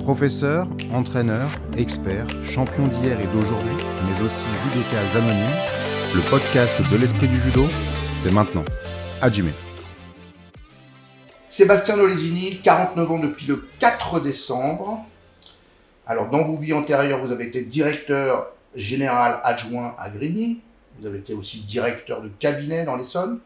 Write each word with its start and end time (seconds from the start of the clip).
Professeur, 0.00 0.66
entraîneur, 0.94 1.50
expert, 1.76 2.26
champion 2.42 2.82
d'hier 2.84 3.20
et 3.20 3.26
d'aujourd'hui, 3.26 3.76
mais 4.06 4.24
aussi 4.24 4.44
judoka 4.64 4.98
anonyme, 5.14 5.46
le 6.14 6.30
podcast 6.30 6.82
de 6.90 6.96
l'esprit 6.96 7.28
du 7.28 7.38
judo, 7.38 7.66
c'est 8.22 8.32
maintenant. 8.32 8.64
Hajime. 9.20 9.52
Sébastien 11.46 11.96
Nolesini, 11.96 12.60
49 12.62 13.10
ans 13.10 13.18
depuis 13.18 13.46
le 13.46 13.68
4 13.78 14.20
décembre. 14.20 15.04
Alors, 16.06 16.30
dans 16.30 16.44
vos 16.44 16.56
vies 16.56 16.72
antérieures, 16.72 17.24
vous 17.24 17.30
avez 17.30 17.46
été 17.46 17.62
directeur 17.62 18.52
général 18.74 19.40
adjoint 19.44 19.94
à 19.98 20.08
Grigny. 20.08 20.60
Vous 20.98 21.06
avez 21.06 21.18
été 21.18 21.34
aussi 21.34 21.60
directeur 21.60 22.22
de 22.22 22.28
cabinet 22.28 22.84
dans 22.84 22.96
l'Essonne. 22.96 23.38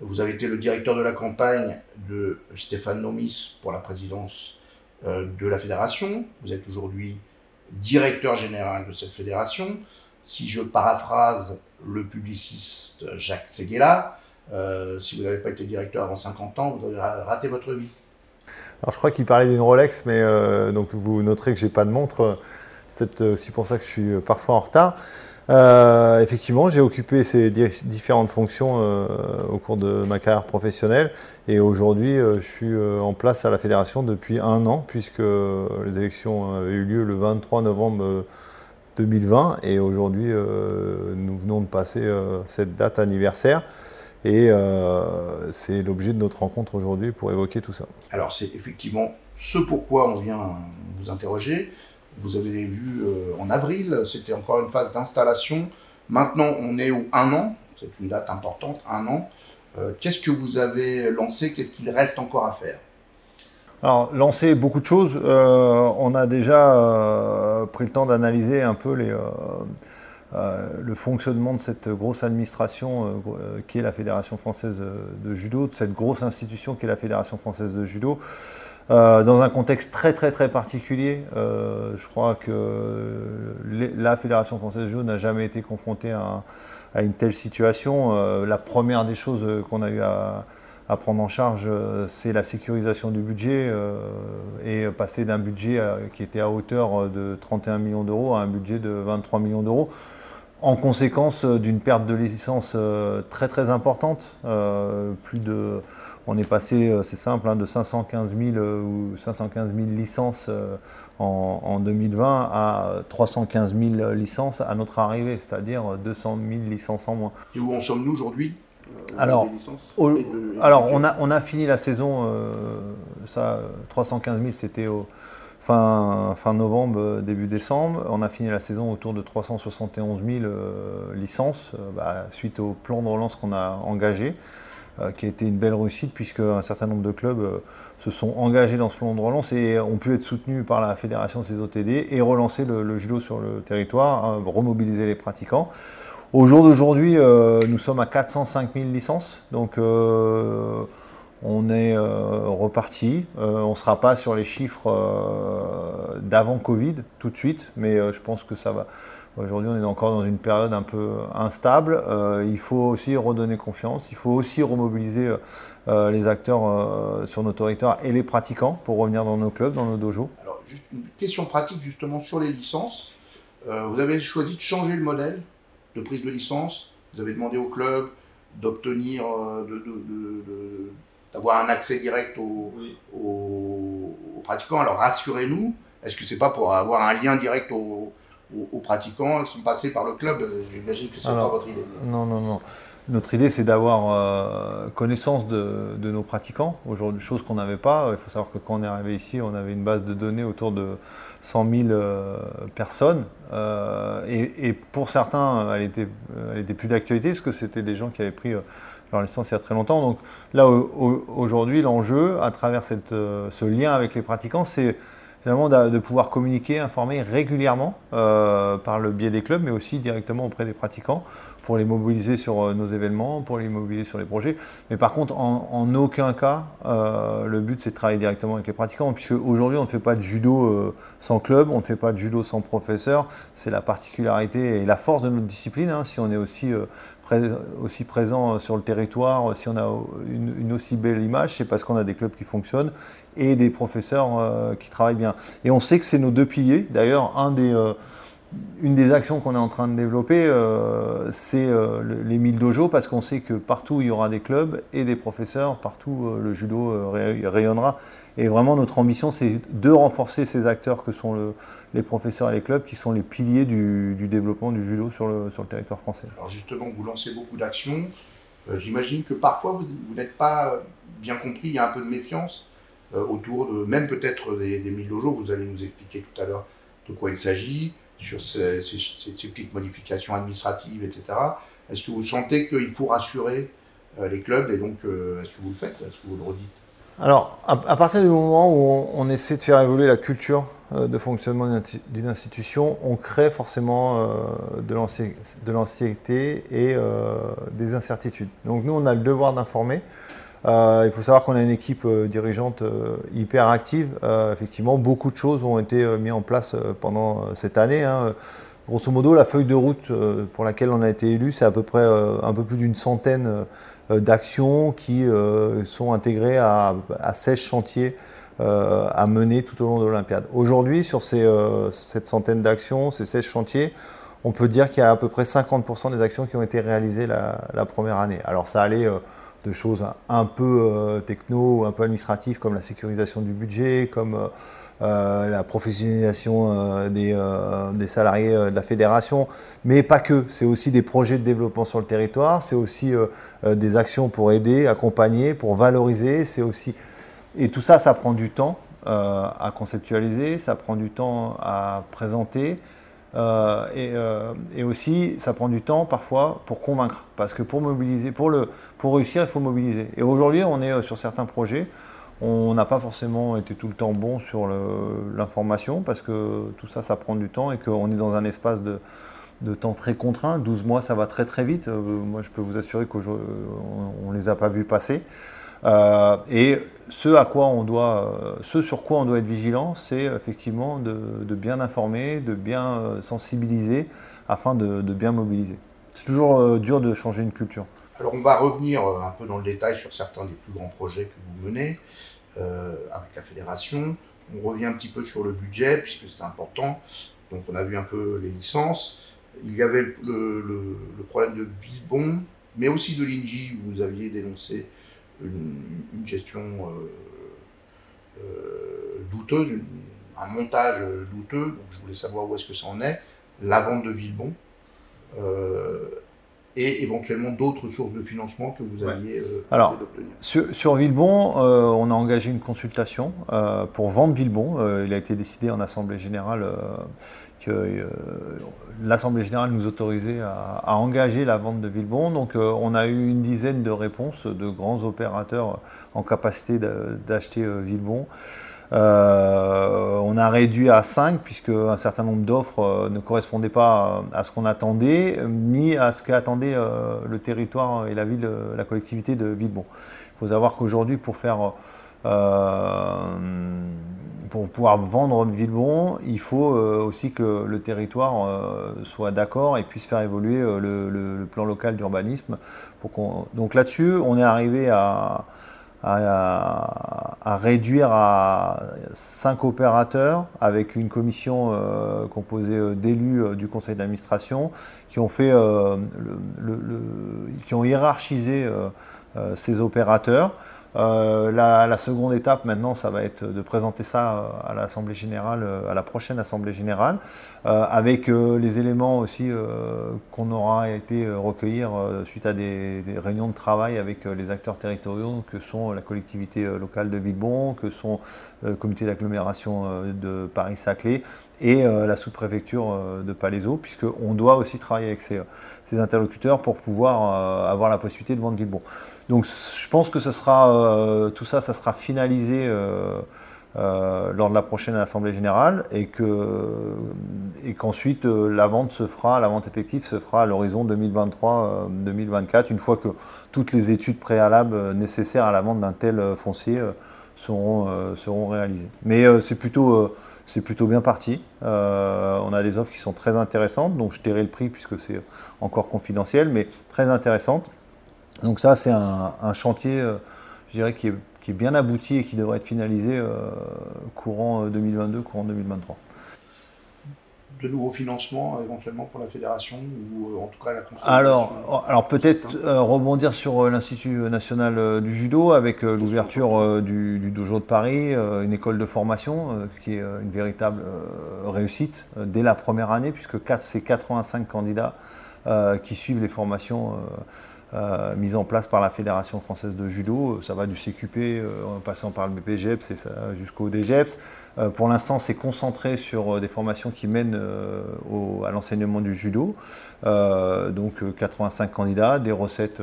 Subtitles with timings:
[0.00, 4.58] Vous avez été le directeur de la campagne de Stéphane Nomis pour la présidence
[5.04, 6.24] de la fédération.
[6.42, 7.16] Vous êtes aujourd'hui
[7.72, 9.78] directeur général de cette fédération.
[10.24, 14.18] Si je paraphrase le publiciste Jacques Seguela,
[14.52, 17.90] euh, si vous n'avez pas été directeur avant 50 ans, vous avez raté votre vie.
[18.82, 21.84] Alors je crois qu'il parlait d'une Rolex, mais euh, donc vous noterez que j'ai pas
[21.84, 22.36] de montre.
[22.88, 24.96] C'est peut-être aussi pour ça que je suis parfois en retard.
[25.50, 29.06] Euh, effectivement, j'ai occupé ces différentes fonctions euh,
[29.50, 31.12] au cours de ma carrière professionnelle
[31.48, 35.98] et aujourd'hui, euh, je suis en place à la fédération depuis un an puisque les
[35.98, 38.24] élections avaient eu lieu le 23 novembre
[38.96, 40.32] 2020 et aujourd'hui,
[41.16, 42.02] nous venons de passer
[42.46, 43.64] cette date anniversaire.
[44.24, 44.50] Et
[45.50, 47.86] c'est l'objet de notre rencontre aujourd'hui pour évoquer tout ça.
[48.10, 50.50] Alors c'est effectivement ce pourquoi on vient
[51.00, 51.72] vous interroger.
[52.20, 55.68] Vous avez vu euh, en avril, c'était encore une phase d'installation.
[56.08, 59.30] Maintenant, on est au un an, c'est une date importante, un an.
[59.78, 61.54] Euh, qu'est-ce que vous avez lancé?
[61.54, 62.78] Qu'est-ce qu'il reste encore à faire?
[63.82, 65.18] Alors, lancer beaucoup de choses.
[65.24, 69.16] Euh, on a déjà pris le temps d'analyser un peu le
[70.94, 73.22] fonctionnement de cette grosse administration
[73.66, 77.38] qui est la Fédération française de judo, de cette grosse institution qui est la Fédération
[77.38, 78.20] française de judo.
[78.92, 81.24] Euh, dans un contexte très très très particulier.
[81.34, 83.54] Euh, je crois que
[83.96, 86.42] la Fédération française de judo n'a jamais été confrontée à,
[87.00, 88.10] une telle situation.
[88.12, 90.44] Euh, la première des choses qu'on a eu à,
[91.00, 91.70] prendre en charge,
[92.06, 93.72] c'est la sécurisation du budget
[94.62, 95.80] et passer d'un budget
[96.12, 99.88] qui était à hauteur de 31 millions d'euros à un budget de 23 millions d'euros
[100.62, 102.76] en conséquence d'une perte de licence
[103.30, 104.36] très très importante.
[105.24, 105.82] plus de,
[106.26, 110.46] on est passé, euh, c'est simple, hein, de 515 000 euh, ou 515 000 licences
[110.48, 110.76] euh,
[111.18, 117.32] en, 2020 à 315 000 licences à notre arrivée, c'est-à-dire 200 000 licences en moins.
[117.56, 118.54] Et où en sommes-nous aujourd'hui
[119.16, 119.48] alors,
[120.60, 122.30] alors on, a, on a fini la saison,
[123.24, 125.06] ça, 315 000 c'était au
[125.62, 128.04] fin, fin novembre, début décembre.
[128.10, 130.52] On a fini la saison autour de 371 000
[131.14, 134.34] licences bah, suite au plan de relance qu'on a engagé.
[135.00, 137.62] Euh, qui a été une belle réussite puisque un certain nombre de clubs euh,
[137.96, 140.96] se sont engagés dans ce plan de relance et ont pu être soutenus par la
[140.96, 145.70] fédération de ces OTD et relancer le, judo sur le territoire, hein, remobiliser les pratiquants.
[146.34, 149.78] Au jour d'aujourd'hui, euh, nous sommes à 405 000 licences, donc
[151.44, 153.26] on est reparti.
[153.36, 158.44] on ne sera pas sur les chiffres d'avant Covid tout de suite, mais je pense
[158.44, 158.86] que ça va,
[159.38, 162.02] Aujourd'hui, on est encore dans une période un peu instable.
[162.06, 164.04] Euh, il faut aussi redonner confiance.
[164.10, 165.36] Il faut aussi remobiliser euh,
[165.88, 169.86] euh, les acteurs sur nos territoires et les pratiquants pour revenir dans nos clubs, dans
[169.86, 170.28] nos dojos.
[170.42, 173.12] Alors, juste une question pratique justement sur les licences.
[173.66, 175.42] vous avez choisi de changer le modèle
[175.96, 176.92] de prise de licence.
[177.14, 178.10] Vous avez demandé au club
[178.60, 179.24] d'obtenir,
[181.32, 182.72] d'avoir un accès direct aux,
[183.14, 184.80] aux pratiquants.
[184.80, 185.74] Alors, rassurez-nous.
[186.02, 188.12] Est-ce que c'est pas pour avoir un lien direct aux
[188.72, 190.42] aux, pratiquants, elles sont passées par le club?
[190.70, 191.84] J'imagine que c'est pas votre idée.
[192.04, 192.60] Non, non, non.
[193.08, 198.10] Notre idée, c'est d'avoir euh, connaissance de, nos pratiquants, aujourd'hui, chose qu'on n'avait pas.
[198.12, 200.44] Il faut savoir que quand on est arrivé ici, on avait une base de données
[200.44, 200.96] autour de
[201.40, 202.38] 100 000 euh,
[202.76, 203.24] personnes.
[203.52, 208.30] Euh, et, pour certains, elle était, plus d'actualité, parce que c'était des gens qui avaient
[208.30, 208.52] pris
[209.12, 210.00] leur licence il y a très longtemps.
[210.00, 210.18] Donc
[210.54, 214.96] là, aujourd'hui, l'enjeu, à travers ce lien avec les pratiquants, c'est
[215.42, 220.46] finalement de, pouvoir communiquer, informer régulièrement euh, par le biais des clubs, mais aussi directement
[220.46, 221.24] auprès des pratiquants
[221.64, 224.56] pour les mobiliser sur euh, nos événements, pour les mobiliser sur les projets.
[224.90, 228.72] Mais par contre, en, aucun cas, euh, le but c'est de travailler directement avec les
[228.72, 232.12] pratiquants, puisque aujourd'hui on ne fait pas de judo sans club, on ne fait pas
[232.12, 233.26] de judo sans professeur.
[233.54, 235.90] C'est la particularité et la force de notre discipline.
[235.90, 236.72] Hein, si on est aussi
[237.82, 239.88] aussi présent sur le territoire, si on a
[240.28, 242.92] une, aussi belle image, c'est parce qu'on a des clubs qui fonctionnent
[243.36, 245.34] et des professeurs qui travaillent bien.
[245.64, 246.86] Et on sait que c'est nos deux piliers.
[246.90, 247.72] D'ailleurs, des,
[248.82, 252.88] une des actions qu'on est en train de développer, euh, c'est euh, les 1000 dojos,
[252.88, 256.40] parce qu'on sait que partout il y aura des clubs et des professeurs, partout euh,
[256.42, 257.96] le judo rayonnera.
[258.36, 261.54] Et vraiment, notre ambition, c'est de renforcer ces acteurs que sont
[261.94, 265.50] les professeurs et les clubs, qui sont les piliers du, développement du judo sur le,
[265.68, 266.26] territoire français.
[266.36, 268.08] Alors justement, vous lancez beaucoup d'actions.
[268.76, 270.80] J'imagine que parfois, vous n'êtes pas
[271.20, 272.68] bien compris, il y a un peu de méfiance.
[273.14, 276.66] Autour de, même peut-être des, des 1000 logos, vous allez nous expliquer tout à l'heure
[277.08, 281.22] de quoi il s'agit, sur ces, petites modifications administratives, etc.
[281.90, 283.70] Est-ce que vous sentez qu'il faut rassurer
[284.30, 286.82] les clubs et donc est-ce que vous le faites Est-ce que vous le redites?
[287.20, 290.64] Alors, à, partir du moment où on, essaie de faire évoluer la culture
[290.94, 297.36] euh, de fonctionnement d'une institution, on crée forcément euh, de l'anxiété et euh,
[297.72, 298.48] des incertitudes.
[298.64, 300.00] Donc nous, on a le devoir d'informer.
[300.64, 302.82] Il faut savoir qu'on a une équipe dirigeante
[303.34, 304.08] hyper active.
[304.52, 308.04] effectivement, beaucoup de choses ont été mises en place pendant cette année.
[308.04, 308.34] Hein.
[308.88, 310.12] Grosso modo, la feuille de route
[310.52, 313.64] pour laquelle on a été élu, c'est à peu près un peu plus d'une centaine
[314.12, 316.94] euh, d'actions qui euh, sont intégrées à,
[317.32, 318.16] 16 chantiers
[318.60, 320.44] euh, à mener tout au long de l'Olympiade.
[320.52, 321.48] Aujourd'hui, sur ces,
[321.92, 323.94] cette centaine d'actions, ces 16 chantiers,
[324.44, 326.80] on peut dire qu'il y a à peu près 50% des actions qui ont été
[326.80, 328.40] réalisées la, première année.
[328.44, 329.08] Alors ça allait
[329.64, 334.50] de choses un peu techno, un peu administratives, comme la sécurisation du budget, comme
[335.02, 339.48] euh, la professionnalisation euh, euh, des, salariés de la fédération,
[339.84, 340.44] mais pas que.
[340.46, 343.12] C'est aussi des projets de développement sur le territoire, c'est aussi
[343.66, 346.44] des actions pour aider, accompagner, pour valoriser.
[346.44, 346.94] C'est aussi
[347.58, 352.78] et tout ça, ça prend du temps à conceptualiser, ça prend du temps à présenter.
[353.34, 358.68] Et, aussi, ça prend du temps parfois pour convaincre, parce que pour mobiliser, pour, le,
[358.98, 360.08] pour réussir, il faut mobiliser.
[360.16, 361.86] Et aujourd'hui, on est sur certains projets
[362.42, 367.00] on n'a pas forcément été tout le temps bon sur l'information parce que tout ça,
[367.00, 368.98] ça prend du temps et qu'on est dans un espace de,
[369.76, 370.58] temps très contraint.
[370.58, 371.86] 12 mois, ça va très très vite.
[371.86, 375.22] Euh, moi, je peux vous assurer qu'on ne les a pas vus passer.
[375.84, 379.94] Euh, et ce, à quoi on doit, euh, ce sur quoi on doit être vigilant,
[379.94, 384.08] c'est effectivement de, bien informer, de bien sensibiliser
[384.48, 385.76] afin de, bien mobiliser.
[386.14, 387.86] C'est toujours dur de changer une culture.
[388.18, 391.24] Alors on va revenir un peu dans le détail sur certains des plus grands projets
[391.24, 391.98] que vous menez.
[392.58, 394.14] Euh, avec la fédération.
[394.54, 397.00] On revient un petit peu sur le budget, puisque c'est important.
[397.50, 399.22] Donc on a vu un peu les licences.
[399.64, 400.98] Il y avait le,
[401.30, 402.42] problème de Bilbon,
[402.76, 404.86] mais aussi de l'INGI, vous aviez dénoncé
[405.42, 407.10] une, gestion euh,
[408.40, 409.80] euh, douteuse,
[410.38, 411.02] un montage
[411.32, 411.66] douteux.
[411.66, 413.20] Donc je voulais savoir où est-ce que ça en est.
[413.62, 414.52] La vente de Villebon
[416.76, 419.96] et éventuellement d'autres sources de financement que vous alliez euh, Alors,
[420.40, 425.04] sur, sur, Villebon, euh, on a engagé une consultation euh, pour vendre Villebon.
[425.04, 426.64] il a été décidé en Assemblée Générale
[427.64, 428.06] que
[429.02, 432.30] l'Assemblée Générale nous autorisait à, engager la vente de Villebon.
[432.30, 435.80] Donc on a eu une dizaine de réponses de grands opérateurs
[436.14, 438.26] en capacité d'acheter Villebon.
[438.92, 444.22] Euh, on a réduit à 5 puisque un certain nombre d'offres euh, ne correspondaient pas
[444.32, 448.84] à ce qu'on attendait, ni à ce qu'attendait euh, le territoire et la ville, la
[448.84, 449.84] collectivité de Villebon.
[449.88, 451.72] Il faut savoir qu'aujourd'hui, pour faire
[454.52, 460.20] pour pouvoir vendre Villebon, il faut aussi que le territoire soit d'accord et puisse faire
[460.20, 462.58] évoluer le, plan local d'urbanisme.
[463.54, 465.46] Donc là-dessus, on est arrivé à,
[467.44, 468.82] réduire à
[469.14, 474.70] cinq opérateurs avec une commission euh, composée euh, d'élus euh, du conseil d'administration
[475.08, 475.52] qui ont fait
[477.64, 478.68] qui ont hiérarchisé
[479.54, 480.52] ces opérateurs
[480.94, 485.62] euh, la, seconde étape maintenant, ça va être de présenter ça euh, à l'Assemblée générale,
[485.62, 487.18] euh, à la prochaine Assemblée générale,
[487.64, 489.48] avec les éléments aussi
[490.32, 491.92] qu'on aura été recueillir
[492.24, 497.08] suite à des, réunions de travail avec les acteurs territoriaux que sont la collectivité locale
[497.08, 498.18] de Villebon, que sont
[498.64, 501.22] le comité d'agglomération de Paris-Saclay
[501.60, 505.40] et la sous-préfecture de Palaiseau, puisqu'on doit aussi travailler avec ces,
[506.00, 508.80] interlocuteurs pour pouvoir avoir la possibilité de vendre Villebon.
[509.28, 513.20] Donc je pense que euh, tout ça, sera finalisé euh,
[513.76, 516.08] euh, lors de la prochaine Assemblée Générale et
[517.74, 522.96] qu'ensuite la vente se fera, la vente effective se fera à l'horizon 2023-2024, une fois
[522.96, 523.08] que
[523.52, 526.80] toutes les études préalables nécessaires à la vente d'un tel foncier
[527.36, 528.88] seront, seront réalisées.
[529.04, 530.14] Mais c'est plutôt
[530.44, 531.42] c'est plutôt bien parti.
[531.62, 535.22] on a des offres qui sont très intéressantes, donc je tairai le prix puisque c'est
[535.60, 537.70] encore confidentiel, mais très intéressantes.
[538.42, 540.14] Donc ça, c'est un, chantier, euh,
[540.70, 543.50] je dirais, qui est, bien abouti et qui devrait être finalisé euh,
[544.14, 545.96] courant 2022, euh, courant 2023
[547.62, 549.76] de nouveaux financements éventuellement pour la fédération
[550.16, 555.82] ou en tout cas la Alors, alors peut-être rebondir sur l'Institut national du judo avec
[555.82, 560.82] l'ouverture du, dojo de Paris, une école de formation qui est une véritable
[561.46, 564.96] réussite dès la première année puisque c'est 85 candidats
[565.84, 566.96] qui suivent les formations
[567.74, 570.42] euh, mise en place par la Fédération française de judo.
[570.42, 572.92] Ça va du CQP euh, en passant par le BPGEPS
[573.32, 574.18] jusqu'au DGEPS.
[574.58, 579.54] Euh, pour l'instant, c'est concentré sur des formations qui mènent à l'enseignement du judo.
[580.04, 582.82] donc 85 candidats, des recettes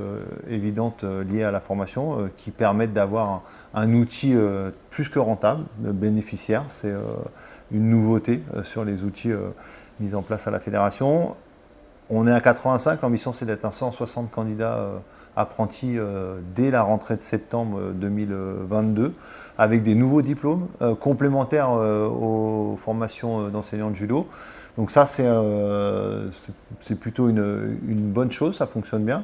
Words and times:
évidentes 0.50 1.04
liées 1.04 1.44
à 1.44 1.52
la 1.52 1.60
formation 1.60 2.30
qui 2.38 2.50
permettent 2.50 2.94
d'avoir 2.94 3.44
un, 3.74 3.94
outil 3.94 4.36
plus 4.90 5.10
que 5.10 5.20
rentable, 5.20 5.66
bénéficiaire. 5.78 6.64
C'est 6.70 6.94
une 7.72 7.90
nouveauté 7.90 8.42
sur 8.64 8.84
les 8.84 9.04
outils 9.04 9.34
mis 10.00 10.16
en 10.16 10.22
place 10.22 10.48
à 10.48 10.52
la 10.52 10.60
fédération. 10.60 11.36
On 12.12 12.26
est 12.26 12.32
à 12.32 12.42
85, 12.42 13.04
l'ambition 13.04 13.34
c'est 13.34 13.46
d'être 13.46 13.66
à 13.66 13.72
160 13.72 14.32
candidats 14.32 14.80
euh, 14.80 14.98
apprentis 15.36 16.00
euh, 16.00 16.40
dès 16.56 16.72
la 16.72 16.82
rentrée 16.82 17.16
de 17.16 17.22
septembre 17.22 17.92
2022, 17.94 19.04
euh, 19.04 19.10
avec 19.60 19.84
des 19.84 19.94
nouveaux 19.94 20.24
diplômes 20.24 20.68
complémentaires 21.00 21.70
aux 21.70 22.78
formations 22.82 23.50
d'enseignants 23.50 23.92
de 23.92 23.96
judo. 23.96 24.26
Donc 24.78 24.90
ça 24.90 25.06
c'est 25.06 25.26
plutôt 26.96 27.30
une, 27.30 28.12
bonne 28.12 28.32
chose, 28.32 28.58
ça 28.58 28.66
fonctionne 28.66 29.04
bien. 29.04 29.24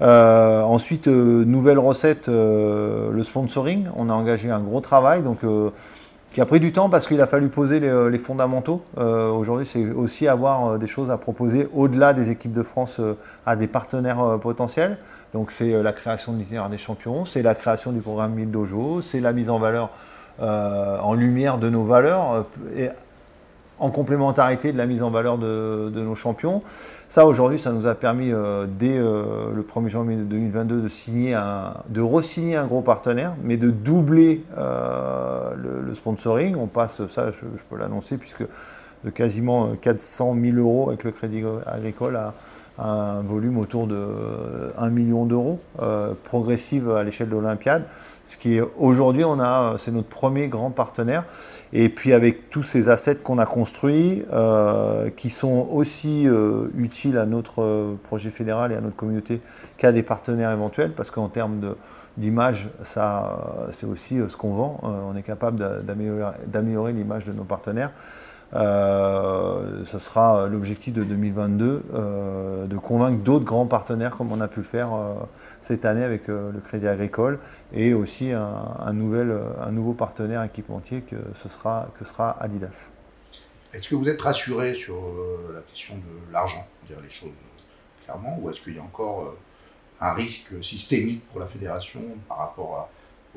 ensuite, 0.00 1.08
nouvelle 1.08 1.78
recette, 1.78 2.28
le 2.28 3.22
sponsoring. 3.22 3.88
On 3.96 4.10
a 4.10 4.12
engagé 4.12 4.50
un 4.50 4.60
gros 4.60 4.82
travail. 4.82 5.22
Qui 6.32 6.40
a 6.40 6.46
pris 6.46 6.60
du 6.60 6.72
temps 6.72 6.88
parce 6.88 7.06
qu'il 7.06 7.20
a 7.20 7.26
fallu 7.26 7.48
poser 7.48 7.78
les, 7.80 7.88
euh, 7.88 8.18
fondamentaux. 8.18 8.82
Euh, 8.98 9.30
aujourd'hui, 9.30 9.66
c'est 9.66 9.90
aussi 9.90 10.28
avoir 10.28 10.66
euh, 10.66 10.78
des 10.78 10.86
choses 10.86 11.10
à 11.10 11.18
proposer 11.18 11.68
au-delà 11.74 12.14
des 12.14 12.30
équipes 12.30 12.52
de 12.52 12.62
France 12.62 13.00
à 13.46 13.56
des 13.56 13.66
partenaires 13.66 14.38
potentiels. 14.40 14.98
Donc, 15.34 15.52
c'est 15.52 15.82
la 15.82 15.92
création 15.92 16.32
de 16.32 16.38
l'itinéraire 16.38 16.70
des 16.70 16.78
champions, 16.78 17.24
c'est 17.24 17.42
la 17.42 17.54
création 17.54 17.92
du 17.92 18.00
programme 18.00 18.34
1000 18.34 18.50
Dojo, 18.50 19.02
c'est 19.02 19.20
la 19.20 19.32
mise 19.32 19.50
en 19.50 19.58
valeur 19.58 19.90
en 20.40 21.14
lumière 21.14 21.58
de 21.58 21.68
nos 21.68 21.84
valeurs 21.84 22.46
en 23.78 23.90
complémentarité 23.90 24.72
de 24.72 24.78
la 24.78 24.86
mise 24.86 25.02
en 25.02 25.10
valeur 25.10 25.38
de, 25.38 25.90
nos 25.94 26.14
champions. 26.14 26.62
Ça, 27.08 27.26
aujourd'hui, 27.26 27.58
ça 27.58 27.72
nous 27.72 27.86
a 27.86 27.94
permis, 27.94 28.32
euh, 28.32 28.66
dès 28.66 28.96
euh, 28.96 29.52
le 29.54 29.62
1er 29.62 29.88
janvier 29.88 30.16
2022, 30.16 30.80
de, 30.80 30.88
signer 30.88 31.34
un, 31.34 31.74
re-signer 31.96 32.56
un 32.56 32.66
gros 32.66 32.80
partenaire, 32.80 33.34
mais 33.42 33.56
de 33.56 33.70
doubler 33.70 34.44
euh, 34.56 35.54
le, 35.56 35.94
sponsoring. 35.94 36.56
On 36.56 36.68
passe, 36.68 37.06
ça, 37.08 37.30
je, 37.30 37.44
peux 37.68 37.76
l'annoncer, 37.76 38.16
puisque 38.16 38.44
de 39.04 39.10
quasiment 39.10 39.74
400 39.80 40.36
000 40.40 40.56
euros 40.58 40.88
avec 40.88 41.02
le 41.04 41.10
crédit 41.10 41.42
agricole 41.66 42.16
à, 42.16 42.34
un 42.78 43.20
volume 43.20 43.58
autour 43.58 43.86
de 43.86 44.72
1 44.78 44.88
million 44.88 45.26
d'euros, 45.26 45.60
progressive 46.24 46.90
à 46.90 47.04
l'échelle 47.04 47.28
de 47.28 47.34
l'Olympiade. 47.34 47.84
Ce 48.24 48.38
qui 48.38 48.56
est 48.56 48.62
aujourd'hui, 48.78 49.24
c'est 49.76 49.90
notre 49.90 50.08
premier 50.08 50.48
grand 50.48 50.70
partenaire. 50.70 51.24
Et 51.74 51.88
puis 51.88 52.12
avec 52.12 52.50
tous 52.50 52.62
ces 52.62 52.90
assets 52.90 53.16
qu'on 53.16 53.38
a 53.38 53.46
construits, 53.46 54.24
euh, 54.32 55.08
qui 55.16 55.30
sont 55.30 55.68
aussi 55.72 56.28
euh, 56.28 56.68
utiles 56.76 57.16
à 57.16 57.24
notre 57.24 57.62
euh, 57.62 57.94
projet 58.02 58.30
fédéral 58.30 58.72
et 58.72 58.76
à 58.76 58.82
notre 58.82 58.96
communauté 58.96 59.40
qu'à 59.78 59.90
des 59.90 60.02
partenaires 60.02 60.50
éventuels, 60.50 60.92
parce 60.92 61.10
qu'en 61.10 61.28
termes 61.28 61.74
d'image, 62.18 62.68
ça, 62.82 63.68
c'est 63.70 63.86
aussi 63.86 64.18
ce 64.28 64.36
qu'on 64.36 64.52
vend. 64.52 64.80
on 64.82 65.16
est 65.16 65.22
capable 65.22 65.82
d'améliorer 66.46 66.92
l'image 66.92 67.24
de 67.24 67.32
nos 67.32 67.44
partenaires. 67.44 67.90
Euh, 68.54 69.82
ce 69.84 69.98
sera 69.98 70.46
l'objectif 70.46 70.92
de 70.92 71.04
2022, 71.04 71.82
euh, 71.94 72.66
de 72.66 72.76
convaincre 72.76 73.22
d'autres 73.22 73.46
grands 73.46 73.66
partenaires 73.66 74.10
comme 74.10 74.30
on 74.30 74.40
a 74.42 74.48
pu 74.48 74.60
le 74.60 74.66
faire 74.66 74.92
euh, 74.92 75.14
cette 75.62 75.86
année 75.86 76.04
avec 76.04 76.28
le 76.28 76.60
Crédit 76.62 76.86
Agricole 76.86 77.38
et 77.72 77.94
aussi 77.94 78.32
un, 78.32 78.92
nouvel, 78.92 79.34
un 79.60 79.70
nouveau 79.70 79.94
partenaire 79.94 80.42
équipementier 80.42 81.00
que 81.00 81.16
ce 81.34 81.48
sera, 81.48 81.88
que 81.98 82.04
sera 82.04 82.36
Adidas. 82.42 82.92
Est-ce 83.72 83.88
que 83.88 83.94
vous 83.94 84.06
êtes 84.06 84.20
rassuré 84.20 84.74
sur 84.74 84.96
la 85.54 85.60
question 85.60 85.94
de 85.94 86.32
l'argent, 86.32 86.66
dire 86.86 86.98
les 87.02 87.08
choses 87.08 87.30
clairement, 88.04 88.38
ou 88.42 88.50
est-ce 88.50 88.60
qu'il 88.60 88.76
y 88.76 88.78
a 88.78 88.82
encore 88.82 89.34
un 90.00 90.12
risque 90.12 90.62
systémique 90.62 91.26
pour 91.30 91.40
la 91.40 91.46
fédération 91.46 92.00
par 92.28 92.38
rapport 92.38 92.76
à 92.76 92.88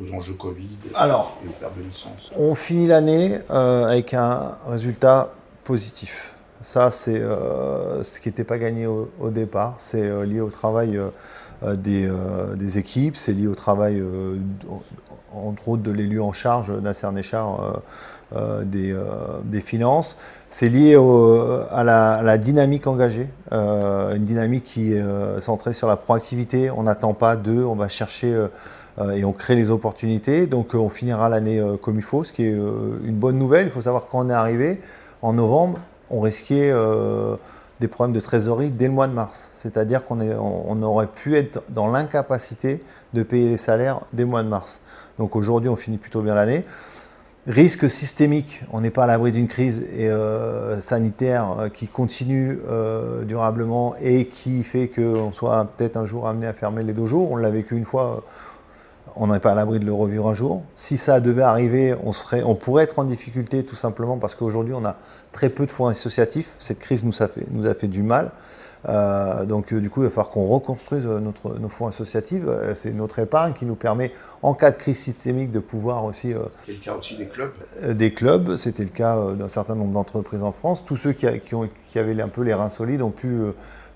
aux 0.01 0.13
enjeux 0.13 0.33
Covid 0.33 0.77
Alors, 0.93 1.37
et 1.43 1.47
aux 1.47 1.51
pertes 1.51 1.77
de 1.77 1.83
licence 1.83 2.31
On 2.35 2.55
finit 2.55 2.87
l'année 2.87 3.39
euh, 3.49 3.85
avec 3.85 4.13
un 4.13 4.55
résultat 4.67 5.31
positif. 5.63 6.35
Ça, 6.61 6.91
c'est 6.91 7.19
euh, 7.19 8.03
ce 8.03 8.19
qui 8.19 8.29
n'était 8.29 8.43
pas 8.43 8.57
gagné 8.57 8.87
au, 8.87 9.29
départ. 9.29 9.75
C'est 9.77 10.01
euh, 10.01 10.25
lié 10.25 10.41
au 10.41 10.49
travail 10.49 10.99
des, 11.77 12.09
des, 12.55 12.77
équipes, 12.77 13.15
c'est 13.15 13.31
lié 13.31 13.47
au 13.47 13.55
travail, 13.55 14.03
entre 15.31 15.69
autres, 15.69 15.83
de 15.83 15.91
l'élu 15.91 16.19
en 16.19 16.33
charge, 16.33 16.69
Nasser 16.69 17.09
Néchar, 17.11 17.81
des, 18.63 18.95
des, 19.43 19.61
finances. 19.61 20.17
C'est 20.49 20.67
lié 20.67 20.95
à, 21.71 21.83
la, 21.83 22.15
à, 22.15 22.21
la, 22.23 22.37
dynamique 22.37 22.87
engagée, 22.87 23.29
une 23.51 24.25
dynamique 24.25 24.65
qui 24.65 24.93
est 24.93 25.03
centrée 25.39 25.73
sur 25.73 25.87
la 25.87 25.95
proactivité. 25.95 26.69
On 26.69 26.83
n'attend 26.83 27.13
pas 27.13 27.35
d'eux, 27.37 27.63
on 27.63 27.75
va 27.75 27.87
chercher 27.87 28.47
et 29.01 29.25
on 29.25 29.33
crée 29.33 29.55
les 29.55 29.69
opportunités. 29.69 30.47
Donc 30.47 30.73
euh, 30.73 30.77
on 30.77 30.89
finira 30.89 31.29
l'année 31.29 31.59
euh, 31.59 31.77
comme 31.77 31.97
il 31.97 32.01
faut, 32.01 32.23
ce 32.23 32.31
qui 32.33 32.43
est 32.43 32.51
une 32.51 33.15
bonne 33.15 33.37
nouvelle. 33.37 33.67
Il 33.67 33.71
faut 33.71 33.81
savoir 33.81 34.05
quand 34.09 34.25
on 34.25 34.29
est 34.29 34.33
arrivé 34.33 34.79
en 35.21 35.33
novembre, 35.33 35.79
on 36.09 36.21
risquait 36.21 36.71
des 37.79 37.87
problèmes 37.87 38.13
de 38.13 38.19
trésorerie 38.19 38.69
dès 38.69 38.85
le 38.85 38.93
mois 38.93 39.07
de 39.07 39.13
mars. 39.13 39.49
C'est-à-dire 39.55 40.05
qu'on 40.05 40.19
on 40.21 40.83
aurait 40.83 41.07
pu 41.07 41.35
être 41.35 41.63
dans 41.69 41.87
l'incapacité 41.87 42.83
de 43.13 43.23
payer 43.23 43.49
les 43.49 43.57
salaires 43.57 44.01
dès 44.13 44.21
le 44.21 44.29
mois 44.29 44.43
de 44.43 44.49
mars. 44.49 44.81
Donc 45.17 45.35
aujourd'hui, 45.35 45.67
on 45.67 45.75
finit 45.75 45.97
plutôt 45.97 46.21
bien 46.21 46.35
l'année. 46.35 46.63
Risque 47.47 47.89
systémique, 47.89 48.61
on 48.71 48.81
n'est 48.81 48.91
pas 48.91 49.05
à 49.05 49.07
l'abri 49.07 49.31
d'une 49.31 49.47
crise 49.47 49.81
sanitaire 50.79 51.69
qui 51.73 51.87
continue 51.87 52.59
durablement 53.23 53.95
et 53.99 54.25
qui 54.25 54.61
fait 54.63 54.89
qu'on 54.89 55.31
soit 55.31 55.65
peut-être 55.75 55.97
un 55.97 56.05
jour 56.05 56.27
amené 56.27 56.45
à 56.45 56.53
fermer 56.53 56.83
les 56.83 56.93
dojos. 56.93 57.27
On 57.31 57.35
l'a 57.35 57.49
vécu 57.49 57.75
une 57.75 57.85
fois 57.85 58.23
on 59.15 59.27
n'est 59.27 59.39
pas 59.39 59.51
à 59.51 59.55
l'abri 59.55 59.79
de 59.79 59.85
le 59.85 59.93
revivre 59.93 60.27
un 60.27 60.33
jour. 60.33 60.63
Si 60.75 60.97
ça 60.97 61.19
devait 61.19 61.43
arriver, 61.43 61.95
on, 62.03 62.11
serait, 62.11 62.43
on 62.43 62.55
pourrait 62.55 62.83
être 62.83 62.99
en 62.99 63.03
difficulté 63.03 63.63
tout 63.63 63.75
simplement 63.75 64.17
parce 64.17 64.35
qu'aujourd'hui, 64.35 64.73
on 64.75 64.85
a 64.85 64.97
très 65.31 65.49
peu 65.49 65.65
de 65.65 65.71
fonds 65.71 65.87
associatifs. 65.87 66.55
Cette 66.59 66.79
crise 66.79 67.03
nous 67.03 67.21
a 67.21 67.27
fait, 67.27 67.45
nous 67.51 67.67
a 67.67 67.73
fait 67.73 67.87
du 67.87 68.03
mal. 68.03 68.31
Euh, 68.87 69.45
donc 69.45 69.73
euh, 69.73 69.79
du 69.79 69.89
coup, 69.89 70.01
il 70.01 70.05
va 70.05 70.09
falloir 70.09 70.29
qu'on 70.29 70.45
reconstruise 70.45 71.05
euh, 71.05 71.19
notre, 71.19 71.57
nos 71.57 71.69
fonds 71.69 71.87
associatifs. 71.87 72.43
c'est 72.73 72.91
notre 72.91 73.19
épargne 73.19 73.53
qui 73.53 73.65
nous 73.65 73.75
permet, 73.75 74.11
en 74.43 74.53
cas 74.53 74.71
de 74.71 74.77
crise 74.77 74.99
systémique, 74.99 75.51
de 75.51 75.59
pouvoir 75.59 76.05
aussi... 76.05 76.33
c'est 76.65 76.73
le 76.73 76.77
cas 76.77 76.93
aussi 76.93 77.17
des 77.17 77.25
clubs 77.25 77.51
Des 77.91 78.13
clubs, 78.13 78.55
c'était 78.57 78.83
le 78.83 78.89
cas 78.89 79.33
d'un 79.33 79.47
certain 79.47 79.75
nombre 79.75 79.93
d'entreprises 79.93 80.43
en 80.43 80.51
France. 80.51 80.85
Tous 80.85 80.97
ceux 80.97 81.13
qui, 81.13 81.27
ont, 81.55 81.69
qui, 81.89 81.99
avaient 81.99 82.19
un 82.21 82.27
peu 82.27 82.43
les 82.43 82.53
reins 82.53 82.69
solides 82.69 83.01
ont 83.01 83.11
pu 83.11 83.39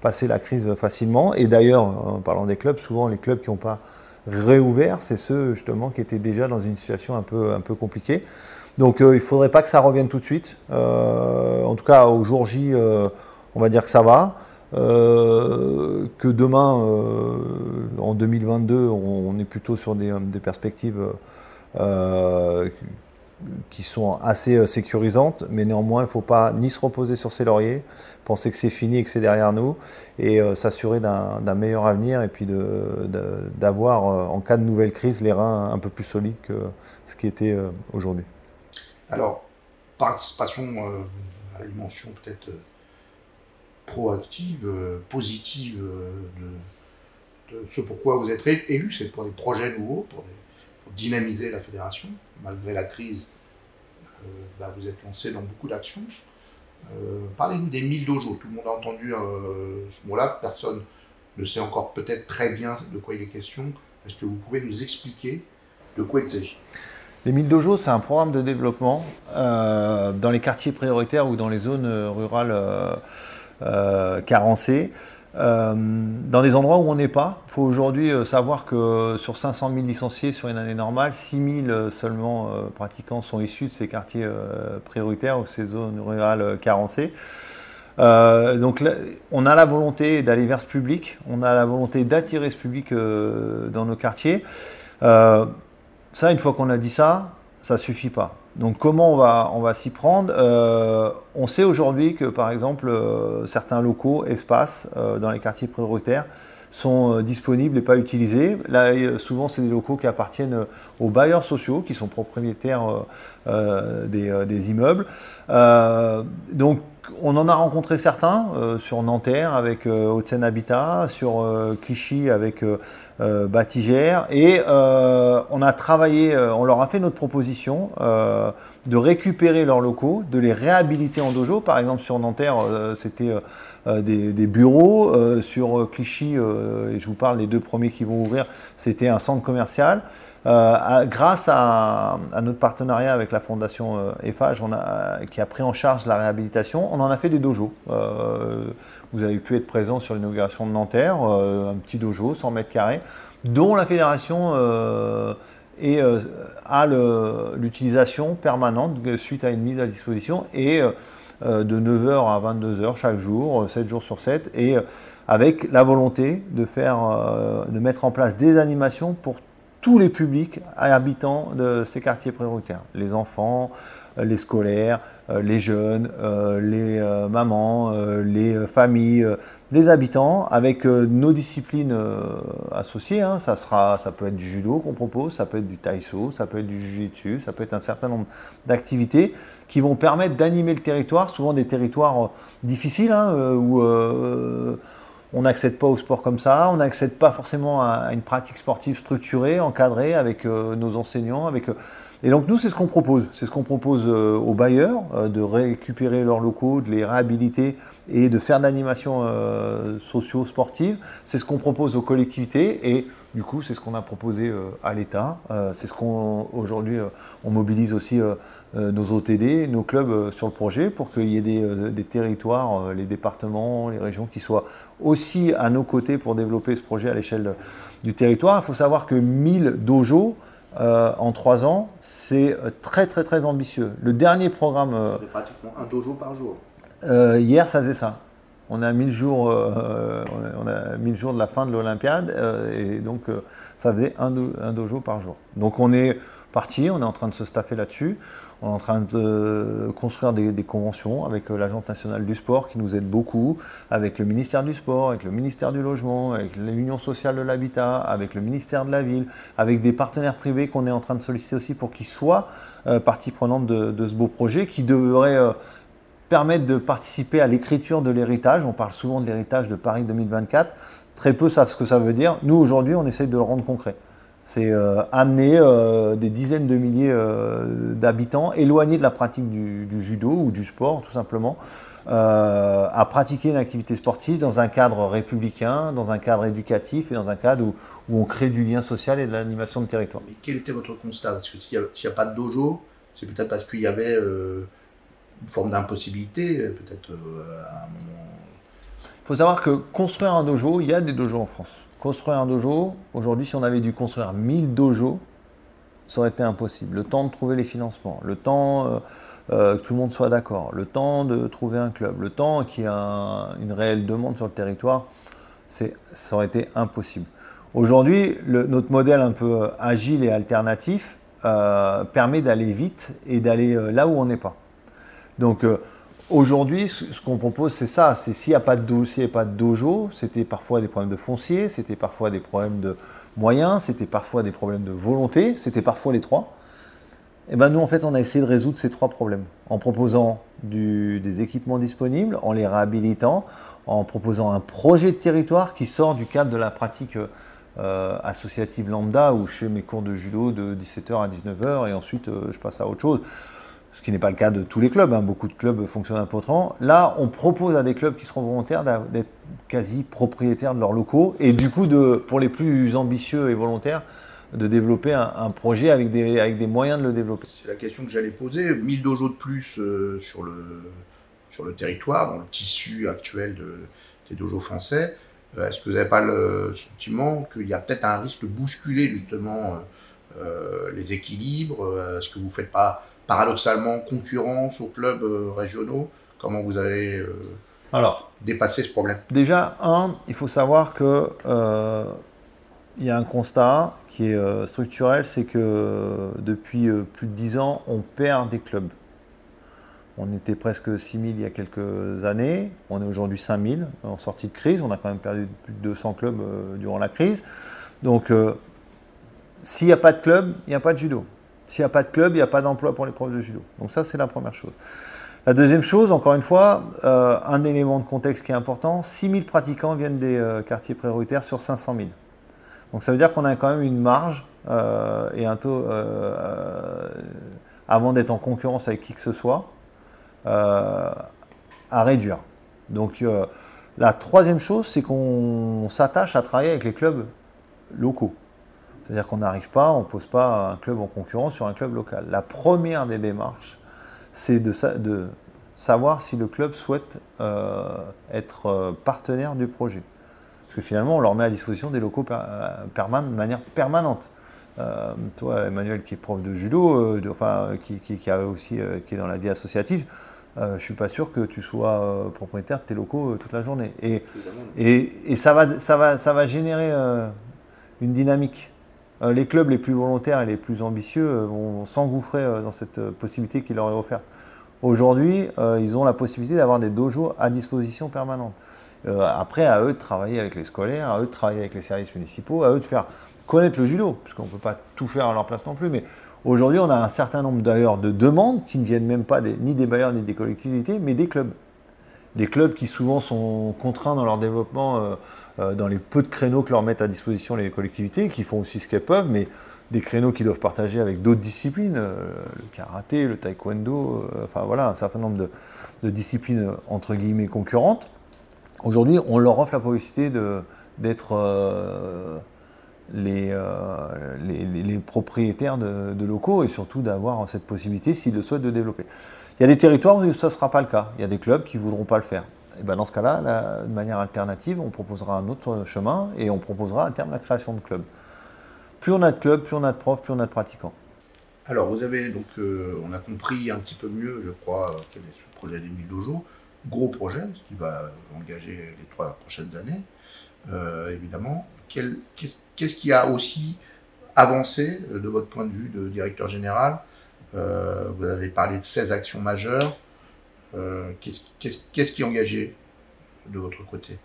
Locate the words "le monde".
58.50-58.66, 309.94-310.12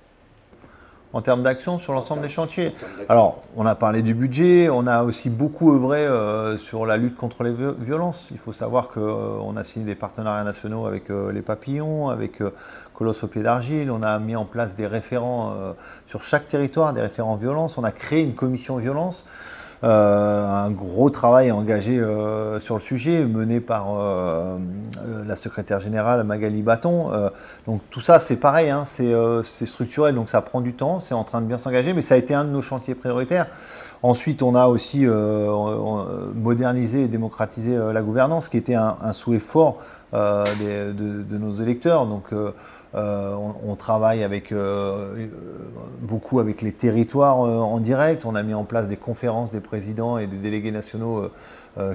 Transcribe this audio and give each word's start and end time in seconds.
En 1.14 1.22
termes 1.22 1.44
d'action 1.44 1.78
sur 1.78 1.92
l'ensemble 1.92 2.22
des 2.22 2.28
chantiers. 2.28 2.74
Alors, 3.08 3.40
on 3.54 3.64
a 3.66 3.76
parlé 3.76 4.02
du 4.02 4.14
budget, 4.14 4.68
on 4.68 4.88
a 4.88 5.04
aussi 5.04 5.30
beaucoup 5.30 5.72
œuvré 5.72 5.98
euh, 5.98 6.58
sur 6.58 6.86
la 6.86 6.96
lutte 6.96 7.16
contre 7.16 7.44
les 7.44 7.54
violences. 7.78 8.26
Il 8.32 8.38
faut 8.38 8.50
savoir 8.50 8.88
qu'on 8.88 9.56
euh, 9.56 9.60
a 9.60 9.62
signé 9.62 9.86
des 9.86 9.94
partenariats 9.94 10.42
nationaux 10.42 10.86
avec 10.86 11.10
euh, 11.10 11.30
les 11.30 11.42
papillons, 11.42 12.08
avec 12.08 12.42
Colosse 12.94 13.22
au 13.22 13.28
pied 13.28 13.44
d'argile, 13.44 13.92
on 13.92 14.02
a 14.02 14.18
mis 14.18 14.34
en 14.34 14.44
place 14.44 14.74
des 14.74 14.88
référents 14.88 15.54
sur 16.06 16.20
chaque 16.20 16.46
territoire, 16.46 16.92
des 16.92 17.00
référents 17.00 17.36
violences, 17.36 17.78
on 17.78 17.84
a 17.84 17.92
créé 17.92 18.22
une 18.22 18.34
commission 18.34 18.76
violence. 18.76 19.24
Euh, 19.84 20.46
un 20.46 20.70
gros 20.70 21.10
travail 21.10 21.52
engagé 21.52 21.98
euh, 21.98 22.58
sur 22.58 22.74
le 22.74 22.80
sujet, 22.80 23.26
mené 23.26 23.60
par 23.60 23.88
euh, 23.98 24.56
la 25.26 25.36
secrétaire 25.36 25.78
générale 25.78 26.24
Magali 26.24 26.62
Bâton. 26.62 27.10
donc 27.66 27.82
tout 27.90 28.00
ça, 28.00 28.18
c'est 28.18 28.36
pareil, 28.36 28.70
hein, 28.70 28.84
c'est 28.86 29.66
structurel, 29.66 30.14
donc 30.14 30.30
ça 30.30 30.40
prend 30.40 30.62
du 30.62 30.72
temps, 30.72 31.00
c'est 31.00 31.12
en 31.12 31.24
train 31.24 31.42
de 31.42 31.46
bien 31.46 31.58
s'engager, 31.58 31.92
mais 31.92 32.00
ça 32.00 32.14
a 32.14 32.16
été 32.16 32.32
un 32.32 32.44
de 32.44 32.50
nos 32.50 32.62
chantiers 32.62 32.94
prioritaires. 32.94 33.46
Ensuite, 34.02 34.42
on 34.42 34.54
a 34.54 34.66
aussi 34.66 35.06
modernisé 36.34 37.02
et 37.02 37.08
démocratisé 37.08 37.76
la 37.92 38.02
gouvernance, 38.02 38.48
qui 38.48 38.56
était 38.56 38.74
un, 38.74 39.12
souhait 39.12 39.38
fort 39.38 39.78
de, 40.12 41.38
nos 41.38 41.52
électeurs. 41.54 42.06
Donc, 42.06 42.26
on, 42.94 43.74
travaille 43.76 44.22
avec, 44.22 44.52
euh, 44.52 45.26
beaucoup 46.00 46.38
avec 46.38 46.62
les 46.62 46.72
territoires 46.72 47.42
euh, 47.42 47.58
en 47.58 47.78
direct. 47.78 48.24
On 48.24 48.34
a 48.34 48.42
mis 48.42 48.54
en 48.54 48.64
place 48.64 48.88
des 48.88 48.96
conférences 48.96 49.50
des 49.50 49.60
présidents 49.60 50.18
et 50.18 50.26
des 50.26 50.36
délégués 50.36 50.70
nationaux 50.70 51.30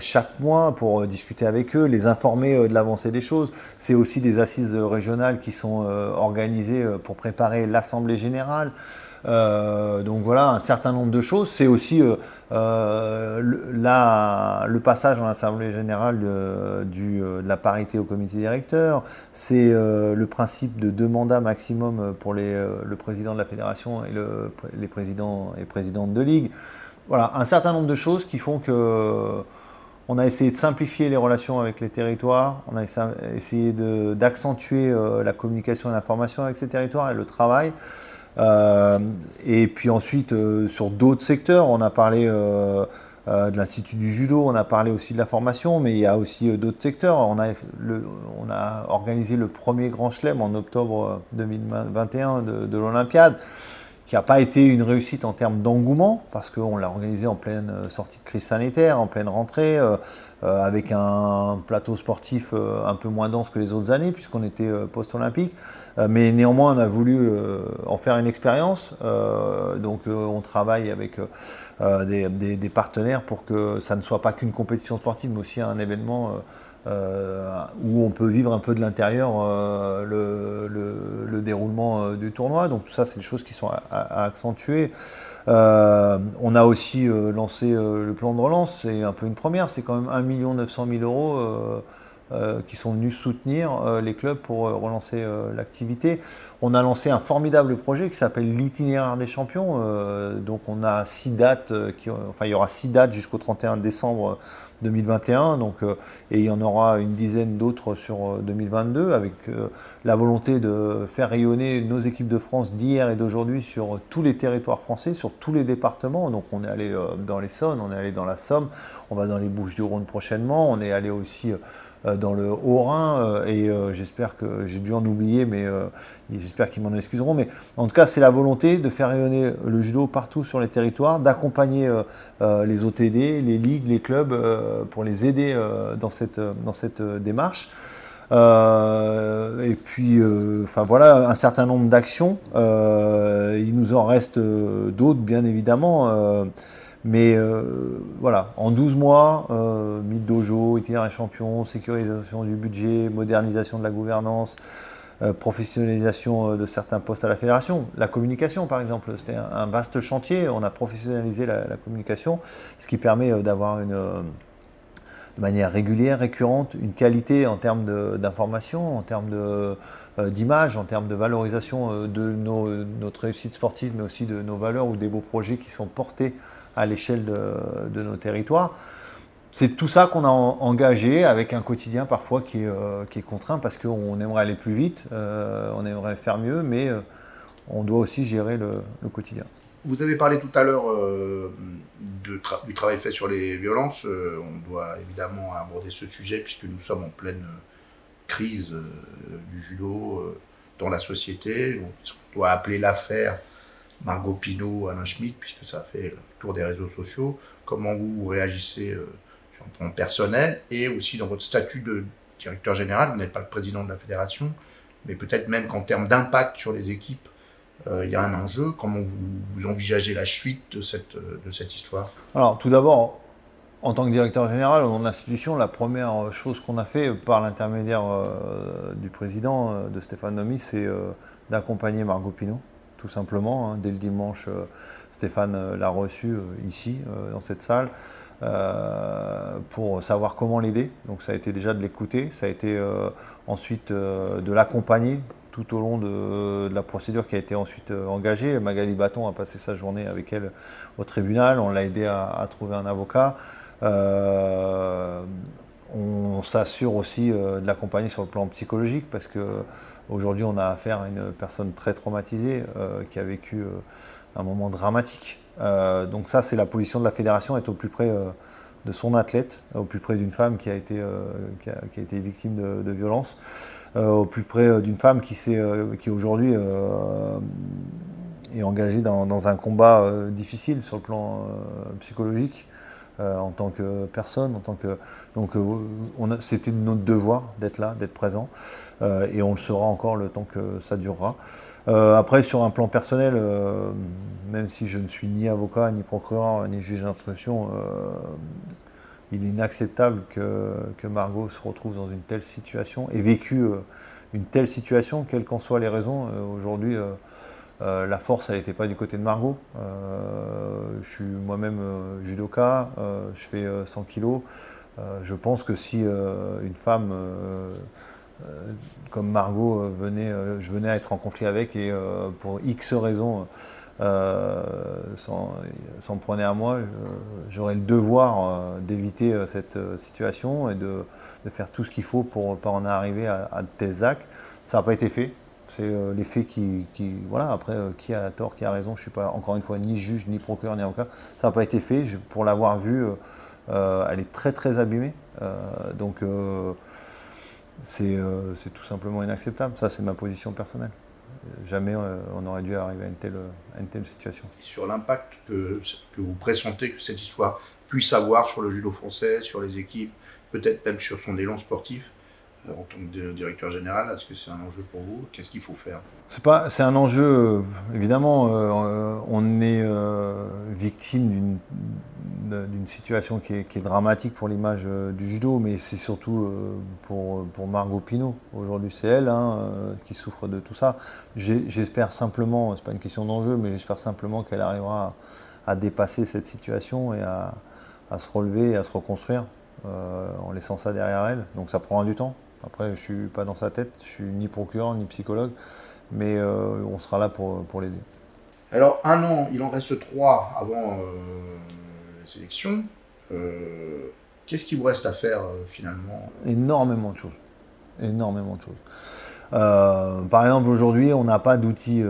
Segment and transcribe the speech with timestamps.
[0.01, 3.53] chaque mois pour discuter avec eux, les informer de l'avancée des choses.
[3.77, 8.73] C'est aussi des assises régionales qui sont organisées pour préparer l'Assemblée générale.
[9.25, 11.49] Euh, donc voilà, un certain nombre de choses.
[11.49, 12.15] C'est aussi euh,
[12.51, 19.03] euh, le, passage dans l'Assemblée générale de, la parité au comité directeur.
[19.33, 24.11] C'est le principe de deux mandats maximum pour le président de la fédération et
[24.77, 26.51] les présidents et présidentes de ligue.
[27.07, 29.43] Voilà, un certain nombre de choses qui font que
[30.11, 32.83] on a essayé de simplifier les relations avec les territoires, on a
[33.35, 33.73] essayé
[34.15, 34.91] d'accentuer
[35.23, 37.73] la communication et l'information avec ces territoires et le travail.
[38.39, 38.99] Euh,
[39.45, 42.85] et puis ensuite, euh, sur d'autres secteurs, on a parlé euh,
[43.27, 46.17] de l'Institut du judo, on a parlé aussi de la formation, mais il y a
[46.17, 47.19] aussi d'autres secteurs.
[47.19, 47.49] On a,
[48.39, 53.37] on a, organisé le premier grand chelem en octobre 2021 de, l'Olympiade.
[54.09, 57.69] Qui n'a pas été une réussite en termes d'engouement, parce qu'on l'a organisé en pleine
[57.69, 59.97] euh, sortie de crise sanitaire, en pleine rentrée, euh,
[60.41, 64.71] euh, avec un plateau sportif un peu moins dense que les autres années, puisqu'on était
[64.91, 65.53] post-olympique.
[66.07, 67.29] mais néanmoins, on a voulu
[67.85, 68.93] en faire une expérience.
[69.77, 71.19] donc on travaille avec
[71.81, 76.35] des, partenaires pour que ça ne soit pas qu'une compétition sportive, mais aussi un événement
[76.87, 82.69] euh, où on peut vivre un peu de l'intérieur euh, le, déroulement euh, du tournoi.
[82.69, 84.91] Donc tout ça, c'est des choses qui sont à, accentuer.
[85.47, 89.99] on a aussi lancé le plan de relance, c'est un peu une première, c'est quand
[89.99, 91.81] même 1 900 000 euros
[92.31, 96.19] euh, qui sont venus soutenir euh, les clubs pour euh, relancer l'activité.
[96.61, 99.79] On a lancé un formidable projet qui s'appelle l'itinéraire des champions.
[100.41, 101.71] donc on a six dates,
[102.29, 104.37] enfin il y aura six dates jusqu'au 31 décembre
[104.81, 105.57] 2021.
[105.57, 105.75] Donc,
[106.31, 109.33] et il y en aura une dizaine d'autres sur 2022 avec
[110.03, 114.35] la volonté de faire rayonner nos équipes de France d'hier et d'aujourd'hui sur tous les
[114.35, 116.29] territoires français, sur tous les départements.
[116.29, 116.93] Donc on est allé
[117.25, 118.67] dans l'Essonne, on est allé dans la Somme,
[119.09, 121.53] on va dans les Bouches du Rhône prochainement, on est allé aussi
[122.05, 125.65] dans le Haut-Rhin, euh, et euh, j'espère que j'ai dû en oublier, mais
[126.33, 127.33] j'espère qu'ils m'en excuseront.
[127.33, 130.67] Mais en tout cas, c'est la volonté de faire rayonner le judo partout sur les
[130.67, 131.91] territoires, d'accompagner
[132.41, 134.35] les OTD, les ligues, les clubs
[134.89, 135.57] pour les aider
[135.99, 137.69] dans cette, dans cette démarche.
[138.31, 140.21] et puis,
[140.63, 142.37] enfin voilà, un certain nombre d'actions.
[142.55, 146.45] il nous en reste d'autres, bien évidemment.
[147.05, 153.79] Mais euh, voilà, en 12 mois, euh, mythe dojo, itinéraire champion, sécurisation du budget, modernisation
[153.79, 154.57] de la gouvernance,
[155.21, 157.85] euh, professionnalisation de certains postes à la fédération.
[157.97, 160.49] La communication, par exemple, c'était un, vaste chantier.
[160.49, 162.39] On a professionnalisé la, communication,
[162.79, 163.95] ce qui permet d'avoir une
[165.39, 169.29] de manière régulière, récurrente, une qualité en termes d'information, en termes
[170.17, 172.35] d'image, en termes de valorisation de
[172.99, 176.35] notre réussite sportive, mais aussi de nos valeurs ou des beaux projets qui sont portés
[176.75, 178.75] à l'échelle de, nos territoires.
[179.51, 183.23] C'est tout ça qu'on a engagé avec un quotidien parfois qui est, euh, qui est
[183.23, 186.99] contraint parce qu'on aimerait aller plus vite, euh, on aimerait faire mieux, mais euh,
[187.67, 189.43] on doit aussi gérer le, quotidien.
[189.85, 191.51] Vous avez parlé tout à l'heure
[192.23, 194.05] du travail fait sur les violences.
[194.05, 197.45] on doit évidemment aborder ce sujet puisque nous sommes en pleine
[198.27, 198.75] crise
[199.51, 200.35] du judo
[200.79, 201.81] dans la société.
[201.83, 201.91] On
[202.33, 203.39] doit appeler l'affaire
[204.03, 207.39] Margot Pinault, Alain Schmitt, puisque ça fait le tour des réseaux sociaux.
[207.65, 209.07] Comment vous réagissez euh,
[209.53, 212.05] sur un plan personnel et aussi dans votre statut de
[212.39, 214.53] directeur général Vous n'êtes pas le président de la fédération,
[215.05, 217.28] mais peut-être même qu'en termes d'impact sur les équipes, euh,
[218.03, 218.71] il y a un enjeu.
[218.71, 218.99] Comment
[219.55, 222.11] vous, envisagez la suite de cette, euh, de cette histoire?
[222.35, 223.19] Alors, tout d'abord,
[223.81, 228.03] en tant que directeur général, de l'institution, la première chose qu'on a fait par l'intermédiaire
[228.97, 230.85] du président de Stéphane Nomi, c'est
[231.49, 232.59] d'accompagner Margot Pinault
[232.99, 233.71] tout simplement.
[233.71, 233.77] Hein.
[233.81, 234.65] Dès le dimanche, euh,
[235.11, 236.99] Stéphane euh, l'a reçu euh, ici,
[237.31, 237.89] dans cette salle,
[239.69, 240.91] pour savoir comment l'aider.
[241.07, 242.81] Donc ça a été déjà de l'écouter, ça a été
[243.47, 245.19] ensuite de l'accompagner
[245.63, 248.59] tout au long de, la procédure qui a été ensuite engagée.
[248.59, 250.51] Magali Baton a passé sa journée avec elle
[250.97, 253.37] au tribunal, on l'a aidé à, trouver un avocat.
[255.93, 259.63] on s'assure aussi de l'accompagner sur le plan psychologique parce que
[260.09, 263.67] Aujourd'hui, on a affaire à une personne très traumatisée euh, qui a vécu euh,
[264.35, 265.39] un moment dramatique.
[265.61, 268.11] Euh, donc ça, c'est la position de la fédération, être au plus près
[268.85, 270.99] de son athlète, au plus près d'une femme qui a été,
[271.61, 273.37] qui a, été victime de, de violence,
[273.95, 275.35] au plus près d'une femme qui,
[275.99, 276.53] qui aujourd'hui
[278.55, 281.47] est engagée dans, un combat difficile sur le plan
[281.99, 282.65] psychologique.
[283.19, 284.97] Euh, en tant que personne, en tant que
[285.35, 288.47] donc euh, c'était notre devoir d'être là, d'être présent,
[289.01, 291.35] euh, et on le sera encore le temps que ça durera.
[291.85, 293.33] après, sur un plan personnel,
[294.51, 297.69] même si je ne suis ni avocat, ni procureur, ni juge d'instruction,
[299.31, 303.63] il est inacceptable que, que, Margot se retrouve dans une telle situation et vécu
[304.33, 306.29] une telle situation, quelles qu'en soient les raisons.
[306.55, 306.97] Aujourd'hui,
[307.81, 309.57] euh, la force, elle n'était pas du côté de Margot.
[309.77, 312.89] Euh, je suis moi-même euh, judoka,
[313.33, 314.41] je fais 100 kilos.
[315.23, 317.13] je pense que si une femme
[319.11, 321.93] comme Margot venait, je venais à être en conflit avec et
[322.41, 323.47] pour X raisons
[323.99, 326.79] s'en prenait à moi,
[327.49, 331.03] j'aurais le devoir d'éviter cette situation et de,
[331.47, 334.27] faire tout ce qu'il faut pour ne pas en arriver à, à tels actes.
[334.65, 335.33] Ça n'a pas été fait.
[335.69, 336.85] C'est euh, les faits qui,
[337.29, 339.61] Voilà, après, euh, qui a tort, qui a raison, je ne suis pas, encore une
[339.61, 341.07] fois, ni juge, ni procureur, ni avocat.
[341.35, 342.03] Ça n'a pas été fait.
[342.29, 343.05] pour l'avoir vu,
[343.69, 345.13] euh, elle est très, très abîmée.
[345.97, 346.23] donc,
[347.83, 349.77] c'est tout simplement inacceptable.
[349.77, 350.91] Ça, c'est ma position personnelle.
[351.65, 353.07] Jamais on aurait dû arriver à
[353.79, 354.45] une telle, situation.
[354.61, 355.81] sur l'impact que,
[356.15, 360.13] que vous pressentez que cette histoire puisse avoir sur le judo français, sur les équipes,
[360.51, 362.18] peut-être même sur son élan sportif, euh,
[362.71, 365.25] en tant que directeur général Est-ce que c'est un enjeu pour vous?
[365.31, 366.01] Qu'est-ce qu'il faut faire?
[366.27, 367.23] C'est pas, c'est un enjeu.
[367.23, 367.61] Euh,
[367.93, 369.83] évidemment, euh, on est
[370.73, 371.59] victime
[372.43, 376.51] d'une situation qui est, dramatique pour l'image du judo, mais c'est surtout
[377.03, 378.35] pour, Margot Pinault.
[378.53, 379.59] Aujourd'hui, c'est elle hein,
[380.05, 380.97] qui souffre de tout ça.
[381.35, 385.13] J'espère simplement, c'est pas une question d'enjeu, mais j'espère simplement qu'elle arrivera
[385.67, 387.53] à, dépasser cette situation et à,
[388.17, 389.45] se relever et à se reconstruire
[389.85, 391.45] en laissant ça derrière elle.
[391.55, 392.35] Donc ça prendra du temps.
[392.65, 395.51] Après, je ne suis pas dans sa tête, je suis ni procureur ni psychologue,
[396.11, 397.99] mais euh, on sera là pour, pour l'aider.
[398.71, 401.03] Alors, un an, il en reste trois avant euh,
[402.21, 402.83] la sélection.
[403.31, 404.09] Euh,
[404.45, 406.29] qu'est-ce qu'il vous reste à faire finalement?
[406.45, 407.31] Énormément de choses.
[408.01, 410.29] Énormément de choses.
[410.29, 412.03] par exemple, aujourd'hui, on n'a pas d'outils.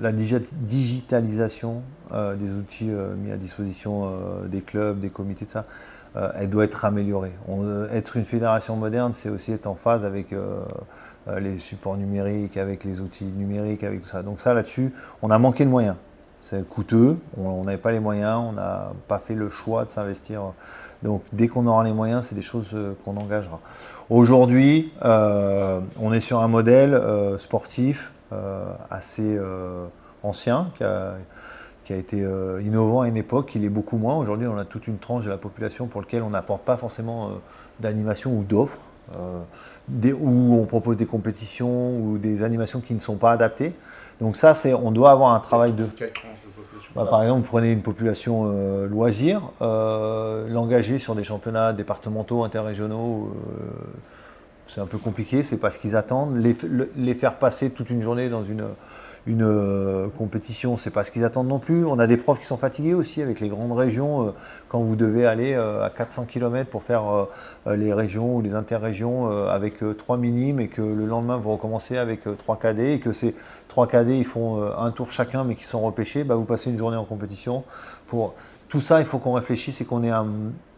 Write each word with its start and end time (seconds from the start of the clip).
la 0.00 0.12
digitalisation 0.12 1.82
des 2.12 2.52
outils 2.52 2.90
mis 3.16 3.32
à 3.32 3.36
disposition 3.36 4.12
des 4.46 4.60
clubs, 4.60 5.00
des 5.00 5.10
comités, 5.10 5.44
de 5.44 5.50
ça 5.50 5.60
euh, 5.60 5.64
elle 6.14 6.50
doit 6.50 6.64
être 6.64 6.84
améliorée. 6.84 7.32
Euh, 7.48 7.88
être 7.92 8.16
une 8.16 8.24
fédération 8.24 8.76
moderne, 8.76 9.12
c'est 9.14 9.28
aussi 9.28 9.52
être 9.52 9.66
en 9.66 9.74
phase 9.74 10.04
avec 10.04 10.32
euh, 10.32 10.60
les 11.38 11.58
supports 11.58 11.96
numériques, 11.96 12.56
avec 12.56 12.84
les 12.84 13.00
outils 13.00 13.24
numériques, 13.24 13.84
avec 13.84 14.02
tout 14.02 14.08
ça. 14.08 14.22
Donc 14.22 14.40
ça, 14.40 14.54
là-dessus, 14.54 14.92
on 15.22 15.30
a 15.30 15.38
manqué 15.38 15.64
de 15.64 15.70
moyens. 15.70 15.96
C'est 16.38 16.66
coûteux, 16.66 17.18
on 17.36 17.64
n'avait 17.64 17.76
pas 17.76 17.92
les 17.92 18.00
moyens, 18.00 18.40
on 18.48 18.52
n'a 18.52 18.92
pas 19.08 19.18
fait 19.18 19.34
le 19.34 19.50
choix 19.50 19.84
de 19.84 19.90
s'investir. 19.90 20.54
Donc 21.02 21.22
dès 21.34 21.48
qu'on 21.48 21.66
aura 21.66 21.84
les 21.84 21.92
moyens, 21.92 22.26
c'est 22.26 22.34
des 22.34 22.40
choses 22.40 22.74
qu'on 23.04 23.18
engagera. 23.18 23.60
Aujourd'hui, 24.08 24.90
on 25.02 26.12
est 26.14 26.20
sur 26.20 26.40
un 26.40 26.48
modèle 26.48 26.98
sportif 27.36 28.14
assez 28.88 29.38
ancien, 30.22 30.70
qui 31.90 31.94
a 31.94 31.98
été 31.98 32.22
euh, 32.22 32.62
innovant 32.64 33.00
à 33.00 33.08
une 33.08 33.16
époque, 33.16 33.52
il 33.56 33.64
est 33.64 33.68
beaucoup 33.68 33.98
moins. 33.98 34.16
Aujourd'hui, 34.16 34.46
on 34.46 34.56
a 34.56 34.64
toute 34.64 34.86
une 34.86 34.98
tranche 34.98 35.24
de 35.24 35.28
la 35.28 35.38
population 35.38 35.88
pour 35.88 36.00
laquelle 36.00 36.22
on 36.22 36.30
n'apporte 36.30 36.62
pas 36.62 36.76
forcément 36.76 37.26
euh, 37.26 37.30
d'animation 37.80 38.32
ou 38.32 38.44
d'offres, 38.44 38.82
euh, 39.16 39.42
où 40.20 40.54
on 40.54 40.66
propose 40.66 40.96
des 40.96 41.06
compétitions 41.06 41.98
ou 41.98 42.16
des 42.18 42.44
animations 42.44 42.80
qui 42.80 42.94
ne 42.94 43.00
sont 43.00 43.16
pas 43.16 43.32
adaptées. 43.32 43.74
Donc 44.20 44.36
ça, 44.36 44.54
c'est, 44.54 44.72
on 44.72 44.92
doit 44.92 45.10
avoir 45.10 45.34
un 45.34 45.40
travail 45.40 45.72
de... 45.72 45.86
Quelle 45.86 46.12
tranche 46.12 46.38
de 46.46 46.62
population 46.62 46.92
bah, 46.94 47.06
Par 47.10 47.24
exemple, 47.24 47.48
prenez 47.48 47.72
une 47.72 47.82
population 47.82 48.44
loisir, 48.86 49.50
l'engager 49.60 51.00
sur 51.00 51.16
des 51.16 51.24
championnats 51.24 51.72
départementaux, 51.72 52.44
interrégionaux 52.44 53.34
c'est 54.68 54.80
un 54.80 54.86
peu 54.86 54.98
compliqué, 54.98 55.42
c'est 55.42 55.56
pas 55.56 55.72
ce 55.72 55.80
qu'ils 55.80 55.96
attendent. 55.96 56.36
Les, 56.36 56.56
les, 56.94 57.14
faire 57.14 57.40
passer 57.40 57.70
toute 57.70 57.90
une 57.90 58.02
journée 58.02 58.28
dans 58.28 58.44
une, 58.44 58.62
une 59.26 59.42
euh, 59.42 60.08
compétition, 60.08 60.76
c'est 60.76 60.90
pas 60.90 61.04
ce 61.04 61.10
qu'ils 61.10 61.24
attendent 61.24 61.48
non 61.48 61.58
plus. 61.58 61.84
On 61.84 61.98
a 61.98 62.06
des 62.06 62.16
profs 62.16 62.40
qui 62.40 62.46
sont 62.46 62.56
fatigués 62.56 62.94
aussi 62.94 63.20
avec 63.20 63.40
les 63.40 63.48
grandes 63.48 63.72
régions. 63.72 64.28
Euh, 64.28 64.30
quand 64.68 64.80
vous 64.80 64.96
devez 64.96 65.26
aller 65.26 65.52
euh, 65.54 65.84
à 65.84 65.90
400 65.90 66.24
km 66.24 66.70
pour 66.70 66.82
faire 66.82 67.26
les 67.66 67.92
régions 67.92 68.36
ou 68.36 68.42
les 68.42 68.54
interrégions 68.54 69.28
avec 69.48 69.78
3 69.96 70.16
minimes 70.16 70.60
et 70.60 70.68
que 70.68 70.80
le 70.80 71.06
lendemain 71.06 71.36
vous 71.36 71.52
recommencez 71.52 71.96
avec 71.96 72.22
3 72.38 72.56
KD 72.58 72.78
et 72.80 73.00
que 73.00 73.12
ces 73.12 73.34
3 73.68 73.88
KD 73.88 74.10
ils 74.10 74.24
font 74.24 74.62
un 74.62 74.90
tour 74.90 75.10
chacun 75.10 75.44
mais 75.44 75.54
qui 75.54 75.64
sont 75.64 75.80
repêchés, 75.80 76.24
bah, 76.24 76.34
vous 76.34 76.44
passez 76.44 76.70
une 76.70 76.78
journée 76.78 76.96
en 76.96 77.04
compétition. 77.04 77.64
Pour 78.08 78.34
tout 78.68 78.80
ça, 78.80 79.00
il 79.00 79.06
faut 79.06 79.18
qu'on 79.18 79.32
réfléchisse 79.32 79.80
et 79.80 79.84
qu'on 79.84 80.04
ait 80.04 80.12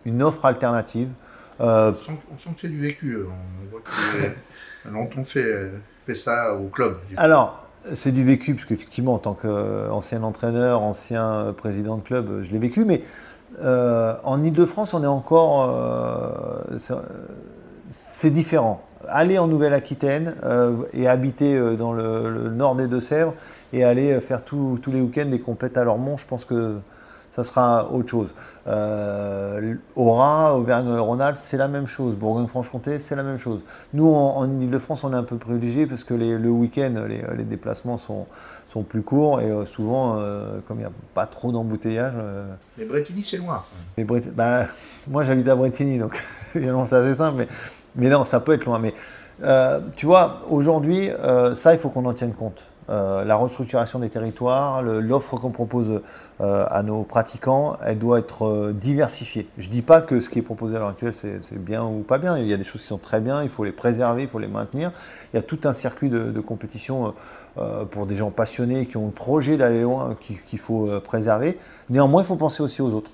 une 0.04 0.22
offre 0.22 0.44
alternative. 0.44 1.10
on, 1.58 1.94
sent, 1.94 2.12
que 2.38 2.60
c'est 2.60 2.68
du 2.68 2.80
vécu. 2.80 3.18
On 3.24 3.70
voit 3.70 3.80
que 3.80 5.24
fait, 5.24 5.72
fait 6.06 6.14
ça 6.14 6.54
au 6.54 6.68
club. 6.68 6.96
Alors, 7.16 7.68
c'est 7.94 8.12
du 8.12 8.24
vécu, 8.24 8.54
parce 8.54 8.66
qu'effectivement, 8.66 9.14
en 9.14 9.18
tant 9.18 9.34
qu'ancien 9.34 10.22
entraîneur, 10.22 10.82
ancien 10.82 11.54
président 11.56 11.96
de 11.96 12.02
club, 12.02 12.42
je 12.42 12.50
l'ai 12.52 12.58
vécu, 12.58 12.84
mais 12.84 13.02
euh, 13.60 14.14
en 14.24 14.42
Ile-de-France, 14.42 14.94
on 14.94 15.02
est 15.02 15.06
encore. 15.06 15.68
Euh, 15.70 16.78
c'est 17.90 18.30
différent. 18.30 18.82
Aller 19.08 19.38
en 19.38 19.48
Nouvelle-Aquitaine 19.48 20.36
euh, 20.44 20.76
et 20.92 21.08
habiter 21.08 21.58
dans 21.76 21.92
le, 21.92 22.50
nord 22.50 22.76
des 22.76 22.86
Deux-Sèvres 22.86 23.34
et 23.72 23.84
aller 23.84 24.20
faire 24.20 24.44
tous 24.44 24.80
les 24.86 25.00
week-ends 25.00 25.26
des 25.26 25.40
compètes 25.40 25.76
à 25.76 25.84
Lormont, 25.84 26.16
je 26.16 26.26
pense 26.26 26.44
que 26.44 26.78
ça 27.32 27.44
sera 27.44 27.90
autre 27.90 28.10
chose. 28.10 28.34
Euh, 28.66 29.74
Aura, 29.96 30.54
Auvergne-Rhône-Alpes, 30.54 31.38
c'est 31.38 31.56
la 31.56 31.66
même 31.66 31.86
chose. 31.86 32.14
Bourgogne-Franche-Comté, 32.14 32.98
c'est 32.98 33.16
la 33.16 33.22
même 33.22 33.38
chose. 33.38 33.64
Nous, 33.94 34.06
en, 34.06 34.60
Ile-de-France, 34.60 35.02
on 35.04 35.14
est 35.14 35.16
un 35.16 35.22
peu 35.22 35.38
privilégié 35.38 35.86
parce 35.86 36.04
que 36.04 36.12
le 36.12 36.50
week-end, 36.50 36.92
les, 37.08 37.44
déplacements 37.44 37.96
sont, 37.96 38.26
sont 38.68 38.82
plus 38.82 39.00
courts 39.00 39.40
et 39.40 39.50
euh, 39.50 39.64
souvent, 39.64 40.18
euh, 40.18 40.58
comme 40.68 40.76
il 40.76 40.80
n'y 40.80 40.86
a 40.86 40.92
pas 41.14 41.24
trop 41.24 41.52
d'embouteillage. 41.52 42.12
mais 42.76 42.84
Bretigny, 42.84 43.24
c'est 43.24 43.38
loin. 43.38 43.64
bah, 44.34 44.66
moi, 45.08 45.24
j'habite 45.24 45.48
à 45.48 45.54
Bretigny, 45.54 45.98
donc 45.98 46.20
évidemment, 46.54 46.84
c'est 46.84 46.96
assez 46.96 47.14
simple. 47.16 47.38
Mais, 47.38 47.48
mais 47.96 48.10
non, 48.10 48.26
ça 48.26 48.40
peut 48.40 48.52
être 48.52 48.66
loin. 48.66 48.78
Mais 48.78 48.92
tu 49.96 50.04
vois, 50.04 50.42
aujourd'hui, 50.50 51.08
ça, 51.54 51.72
il 51.72 51.78
faut 51.78 51.88
qu'on 51.88 52.04
en 52.04 52.12
tienne 52.12 52.34
compte. 52.34 52.71
Euh, 52.90 53.24
la 53.24 53.36
restructuration 53.36 54.00
des 54.00 54.08
territoires, 54.08 54.82
l'offre 54.82 55.36
qu'on 55.36 55.50
propose 55.50 56.00
euh, 56.40 56.66
à 56.68 56.82
nos 56.82 57.04
pratiquants, 57.04 57.76
elle 57.84 57.98
doit 57.98 58.18
être 58.18 58.46
euh, 58.46 58.72
diversifiée. 58.72 59.46
Je 59.56 59.68
ne 59.68 59.72
dis 59.72 59.82
pas 59.82 60.00
que 60.00 60.20
ce 60.20 60.28
qui 60.28 60.40
est 60.40 60.42
proposé 60.42 60.74
à 60.74 60.80
l'heure 60.80 60.88
actuelle, 60.88 61.14
c'est 61.14 61.62
bien 61.62 61.84
ou 61.84 62.00
pas 62.00 62.18
bien. 62.18 62.36
Il 62.38 62.46
y 62.46 62.52
a 62.52 62.56
des 62.56 62.64
choses 62.64 62.80
qui 62.80 62.88
sont 62.88 62.98
très 62.98 63.20
bien, 63.20 63.42
il 63.42 63.50
faut 63.50 63.64
les 63.64 63.72
préserver, 63.72 64.22
il 64.22 64.28
faut 64.28 64.40
les 64.40 64.48
maintenir. 64.48 64.90
Il 65.32 65.36
y 65.36 65.38
a 65.38 65.42
tout 65.42 65.60
un 65.64 65.72
circuit 65.72 66.10
de, 66.10 66.40
compétition 66.40 67.14
pour 67.90 68.06
des 68.06 68.16
gens 68.16 68.30
passionnés 68.30 68.86
qui 68.86 68.96
ont 68.96 69.06
le 69.06 69.12
projet 69.12 69.56
d'aller 69.56 69.82
loin 69.82 70.16
qu'il 70.20 70.58
faut 70.58 70.88
préserver. 71.00 71.58
Néanmoins, 71.88 72.22
il 72.22 72.26
faut 72.26 72.36
penser 72.36 72.62
aussi 72.62 72.82
aux 72.82 72.90
autres. 72.90 73.12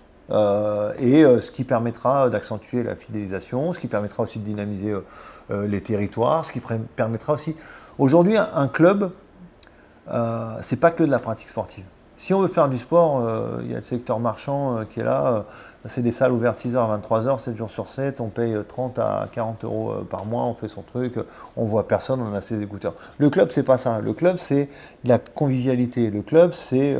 et 0.99 1.25
ce 1.25 1.51
qui 1.51 1.65
permettra 1.65 2.31
d'accentuer 2.31 2.83
la 2.83 2.97
fidélisation, 2.97 3.73
ce 3.75 3.79
qui 3.79 3.87
permettra 3.87 4.23
aussi 4.23 4.39
de 4.39 4.45
dynamiser 4.45 4.95
les 5.51 5.81
territoires, 5.83 6.45
ce 6.45 6.53
qui 6.53 6.63
permettra 6.97 7.35
aussi... 7.35 7.55
Aujourd'hui, 7.99 8.37
un 8.37 8.69
club, 8.69 9.11
euh, 10.11 10.57
c'est 10.61 10.77
pas 10.77 10.90
que 10.90 11.03
de 11.03 11.11
la 11.11 11.18
pratique 11.18 11.49
sportive. 11.49 11.85
Si 12.16 12.35
on 12.35 12.40
veut 12.40 12.49
faire 12.49 12.68
du 12.68 12.79
sport, 12.79 13.21
euh, 13.21 13.61
il 13.62 13.71
y 13.71 13.75
a 13.75 13.79
le 13.79 13.85
secteur 13.85 14.18
marchand 14.18 14.79
euh, 14.79 14.85
qui 14.85 14.99
est 14.99 15.05
là. 15.05 15.44
c'est 15.85 16.03
des 16.03 16.11
salles 16.11 16.33
ouvertes 16.33 16.59
6h 16.59 16.77
à 16.77 16.99
23h, 16.99 17.38
7 17.38 17.57
jours 17.57 17.71
sur 17.71 17.87
7. 17.87 18.21
On 18.21 18.29
paye 18.29 18.57
30 18.66 18.99
à 18.99 19.29
40 19.31 19.64
euros 19.64 19.94
par 20.11 20.25
mois, 20.25 20.42
on 20.44 20.55
fait 20.55 20.66
son 20.66 20.83
truc. 20.83 21.14
On 21.57 21.64
voit 21.64 21.87
personne, 21.87 22.21
on 22.21 22.35
a 22.35 22.40
ses 22.40 22.61
écouteurs. 22.61 22.94
Le 23.18 23.31
club, 23.31 23.51
c'est 23.53 23.62
pas 23.62 23.79
ça. 23.79 24.01
Le 24.01 24.12
club, 24.12 24.38
c'est 24.38 24.68
la 25.05 25.18
convivialité. 25.18 26.11
Le 26.11 26.23
club, 26.23 26.55
c'est 26.55 26.97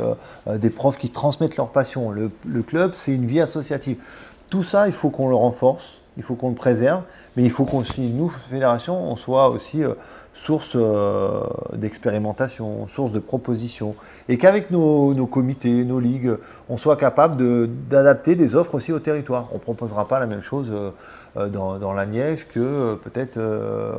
des 0.47 0.69
profs 0.69 0.97
qui 0.97 1.09
transmettent 1.09 1.57
leur 1.57 1.69
passion. 1.69 2.11
Le, 2.11 2.31
le 2.45 2.63
club, 2.63 2.91
c'est 2.93 3.13
une 3.13 3.25
vie 3.25 3.41
associative. 3.41 4.01
Tout 4.49 4.63
ça, 4.63 4.87
il 4.87 4.93
faut 4.93 5.09
qu'on 5.09 5.27
le 5.27 5.35
renforce 5.35 5.98
il 6.17 6.23
faut 6.23 6.35
qu'on 6.35 6.49
le 6.49 6.55
préserve, 6.55 7.03
mais 7.35 7.43
il 7.43 7.49
faut 7.49 7.65
qu'on, 7.65 7.83
nous, 7.97 8.29
fédération, 8.49 9.11
on 9.11 9.15
soit 9.15 9.49
aussi 9.49 9.83
euh, 9.83 9.93
source 10.33 10.73
euh, 10.75 11.43
d'expérimentation, 11.73 12.87
source 12.87 13.11
de 13.11 13.19
propositions, 13.19 13.95
et 14.27 14.37
qu'avec 14.37 14.71
nos, 14.71 15.13
comités, 15.27 15.83
nos 15.85 15.99
ligues, 15.99 16.35
on 16.69 16.77
soit 16.77 16.97
capable 16.97 17.37
d'adapter 17.89 18.35
des 18.35 18.55
offres 18.55 18.75
aussi 18.75 18.91
au 18.91 18.99
territoire. 18.99 19.47
On 19.51 19.55
ne 19.55 19.59
proposera 19.59 20.07
pas 20.07 20.19
la 20.19 20.27
même 20.27 20.41
chose 20.41 20.71
euh, 20.73 20.91
dans, 21.35 21.93
la 21.93 22.05
Nièvre 22.05 22.47
que 22.47 22.95
peut-être 22.95 23.39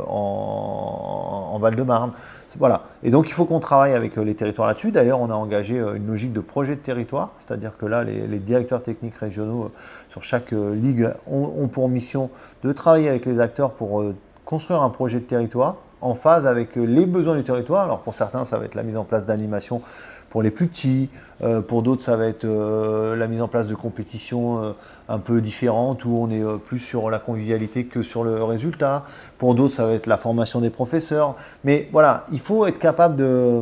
en, 0.08 1.58
Val-de-Marne. 1.60 2.12
Voilà. 2.58 2.82
Et 3.02 3.10
donc 3.10 3.28
il 3.28 3.32
faut 3.32 3.44
qu'on 3.44 3.60
travaille 3.60 3.92
avec 3.92 4.16
les 4.16 4.34
territoires 4.34 4.66
là-dessus. 4.66 4.90
D'ailleurs, 4.90 5.20
on 5.20 5.30
a 5.30 5.34
engagé 5.34 5.76
une 5.76 6.06
logique 6.06 6.32
de 6.32 6.40
projet 6.40 6.74
de 6.74 6.80
territoire, 6.80 7.32
c'est-à-dire 7.38 7.76
que 7.76 7.86
là, 7.86 8.02
les, 8.02 8.38
directeurs 8.38 8.82
techniques 8.82 9.16
régionaux 9.16 9.70
sur 10.08 10.22
chaque 10.22 10.52
ligue 10.52 11.10
ont 11.26 11.68
pour 11.68 11.88
mission 11.88 12.30
de 12.62 12.72
travailler 12.72 13.08
avec 13.08 13.26
les 13.26 13.40
acteurs 13.40 13.72
pour 13.72 14.00
euh, 14.00 14.14
construire 14.44 14.82
un 14.82 14.90
projet 14.90 15.20
de 15.20 15.24
territoire 15.24 15.76
en 16.00 16.14
phase 16.14 16.46
avec 16.46 16.76
les 16.76 17.06
besoins 17.06 17.36
du 17.36 17.42
territoire. 17.42 17.84
Alors 17.84 18.00
pour 18.00 18.14
certains, 18.14 18.44
ça 18.44 18.58
va 18.58 18.64
être 18.64 18.74
la 18.74 18.82
mise 18.82 18.96
en 18.96 19.04
place 19.04 19.24
d'animation 19.24 19.82
pour 20.30 20.42
les 20.42 20.50
plus 20.50 20.68
petits, 20.68 21.10
euh, 21.42 21.60
pour 21.60 21.82
d'autres, 21.82 22.02
ça 22.02 22.16
va 22.16 22.26
être 22.26 22.44
euh, 22.44 23.16
la 23.16 23.26
mise 23.26 23.42
en 23.42 23.48
place 23.48 23.66
de 23.66 23.74
compétitions 23.74 24.62
euh, 24.62 24.72
un 25.08 25.18
peu 25.18 25.40
différentes 25.40 26.04
où 26.04 26.16
on 26.16 26.30
est 26.30 26.42
plus 26.66 26.78
sur 26.78 27.10
la 27.10 27.18
convivialité 27.18 27.84
que 27.84 28.02
sur 28.02 28.22
le 28.22 28.42
résultat. 28.44 29.04
Pour 29.38 29.54
d'autres, 29.54 29.74
ça 29.74 29.86
va 29.86 29.92
être 29.92 30.06
la 30.06 30.16
formation 30.16 30.60
des 30.60 30.70
professeurs. 30.70 31.34
Mais 31.64 31.88
voilà, 31.92 32.24
il 32.32 32.40
faut 32.40 32.64
être 32.66 32.78
capable 32.78 33.16
de, 33.16 33.60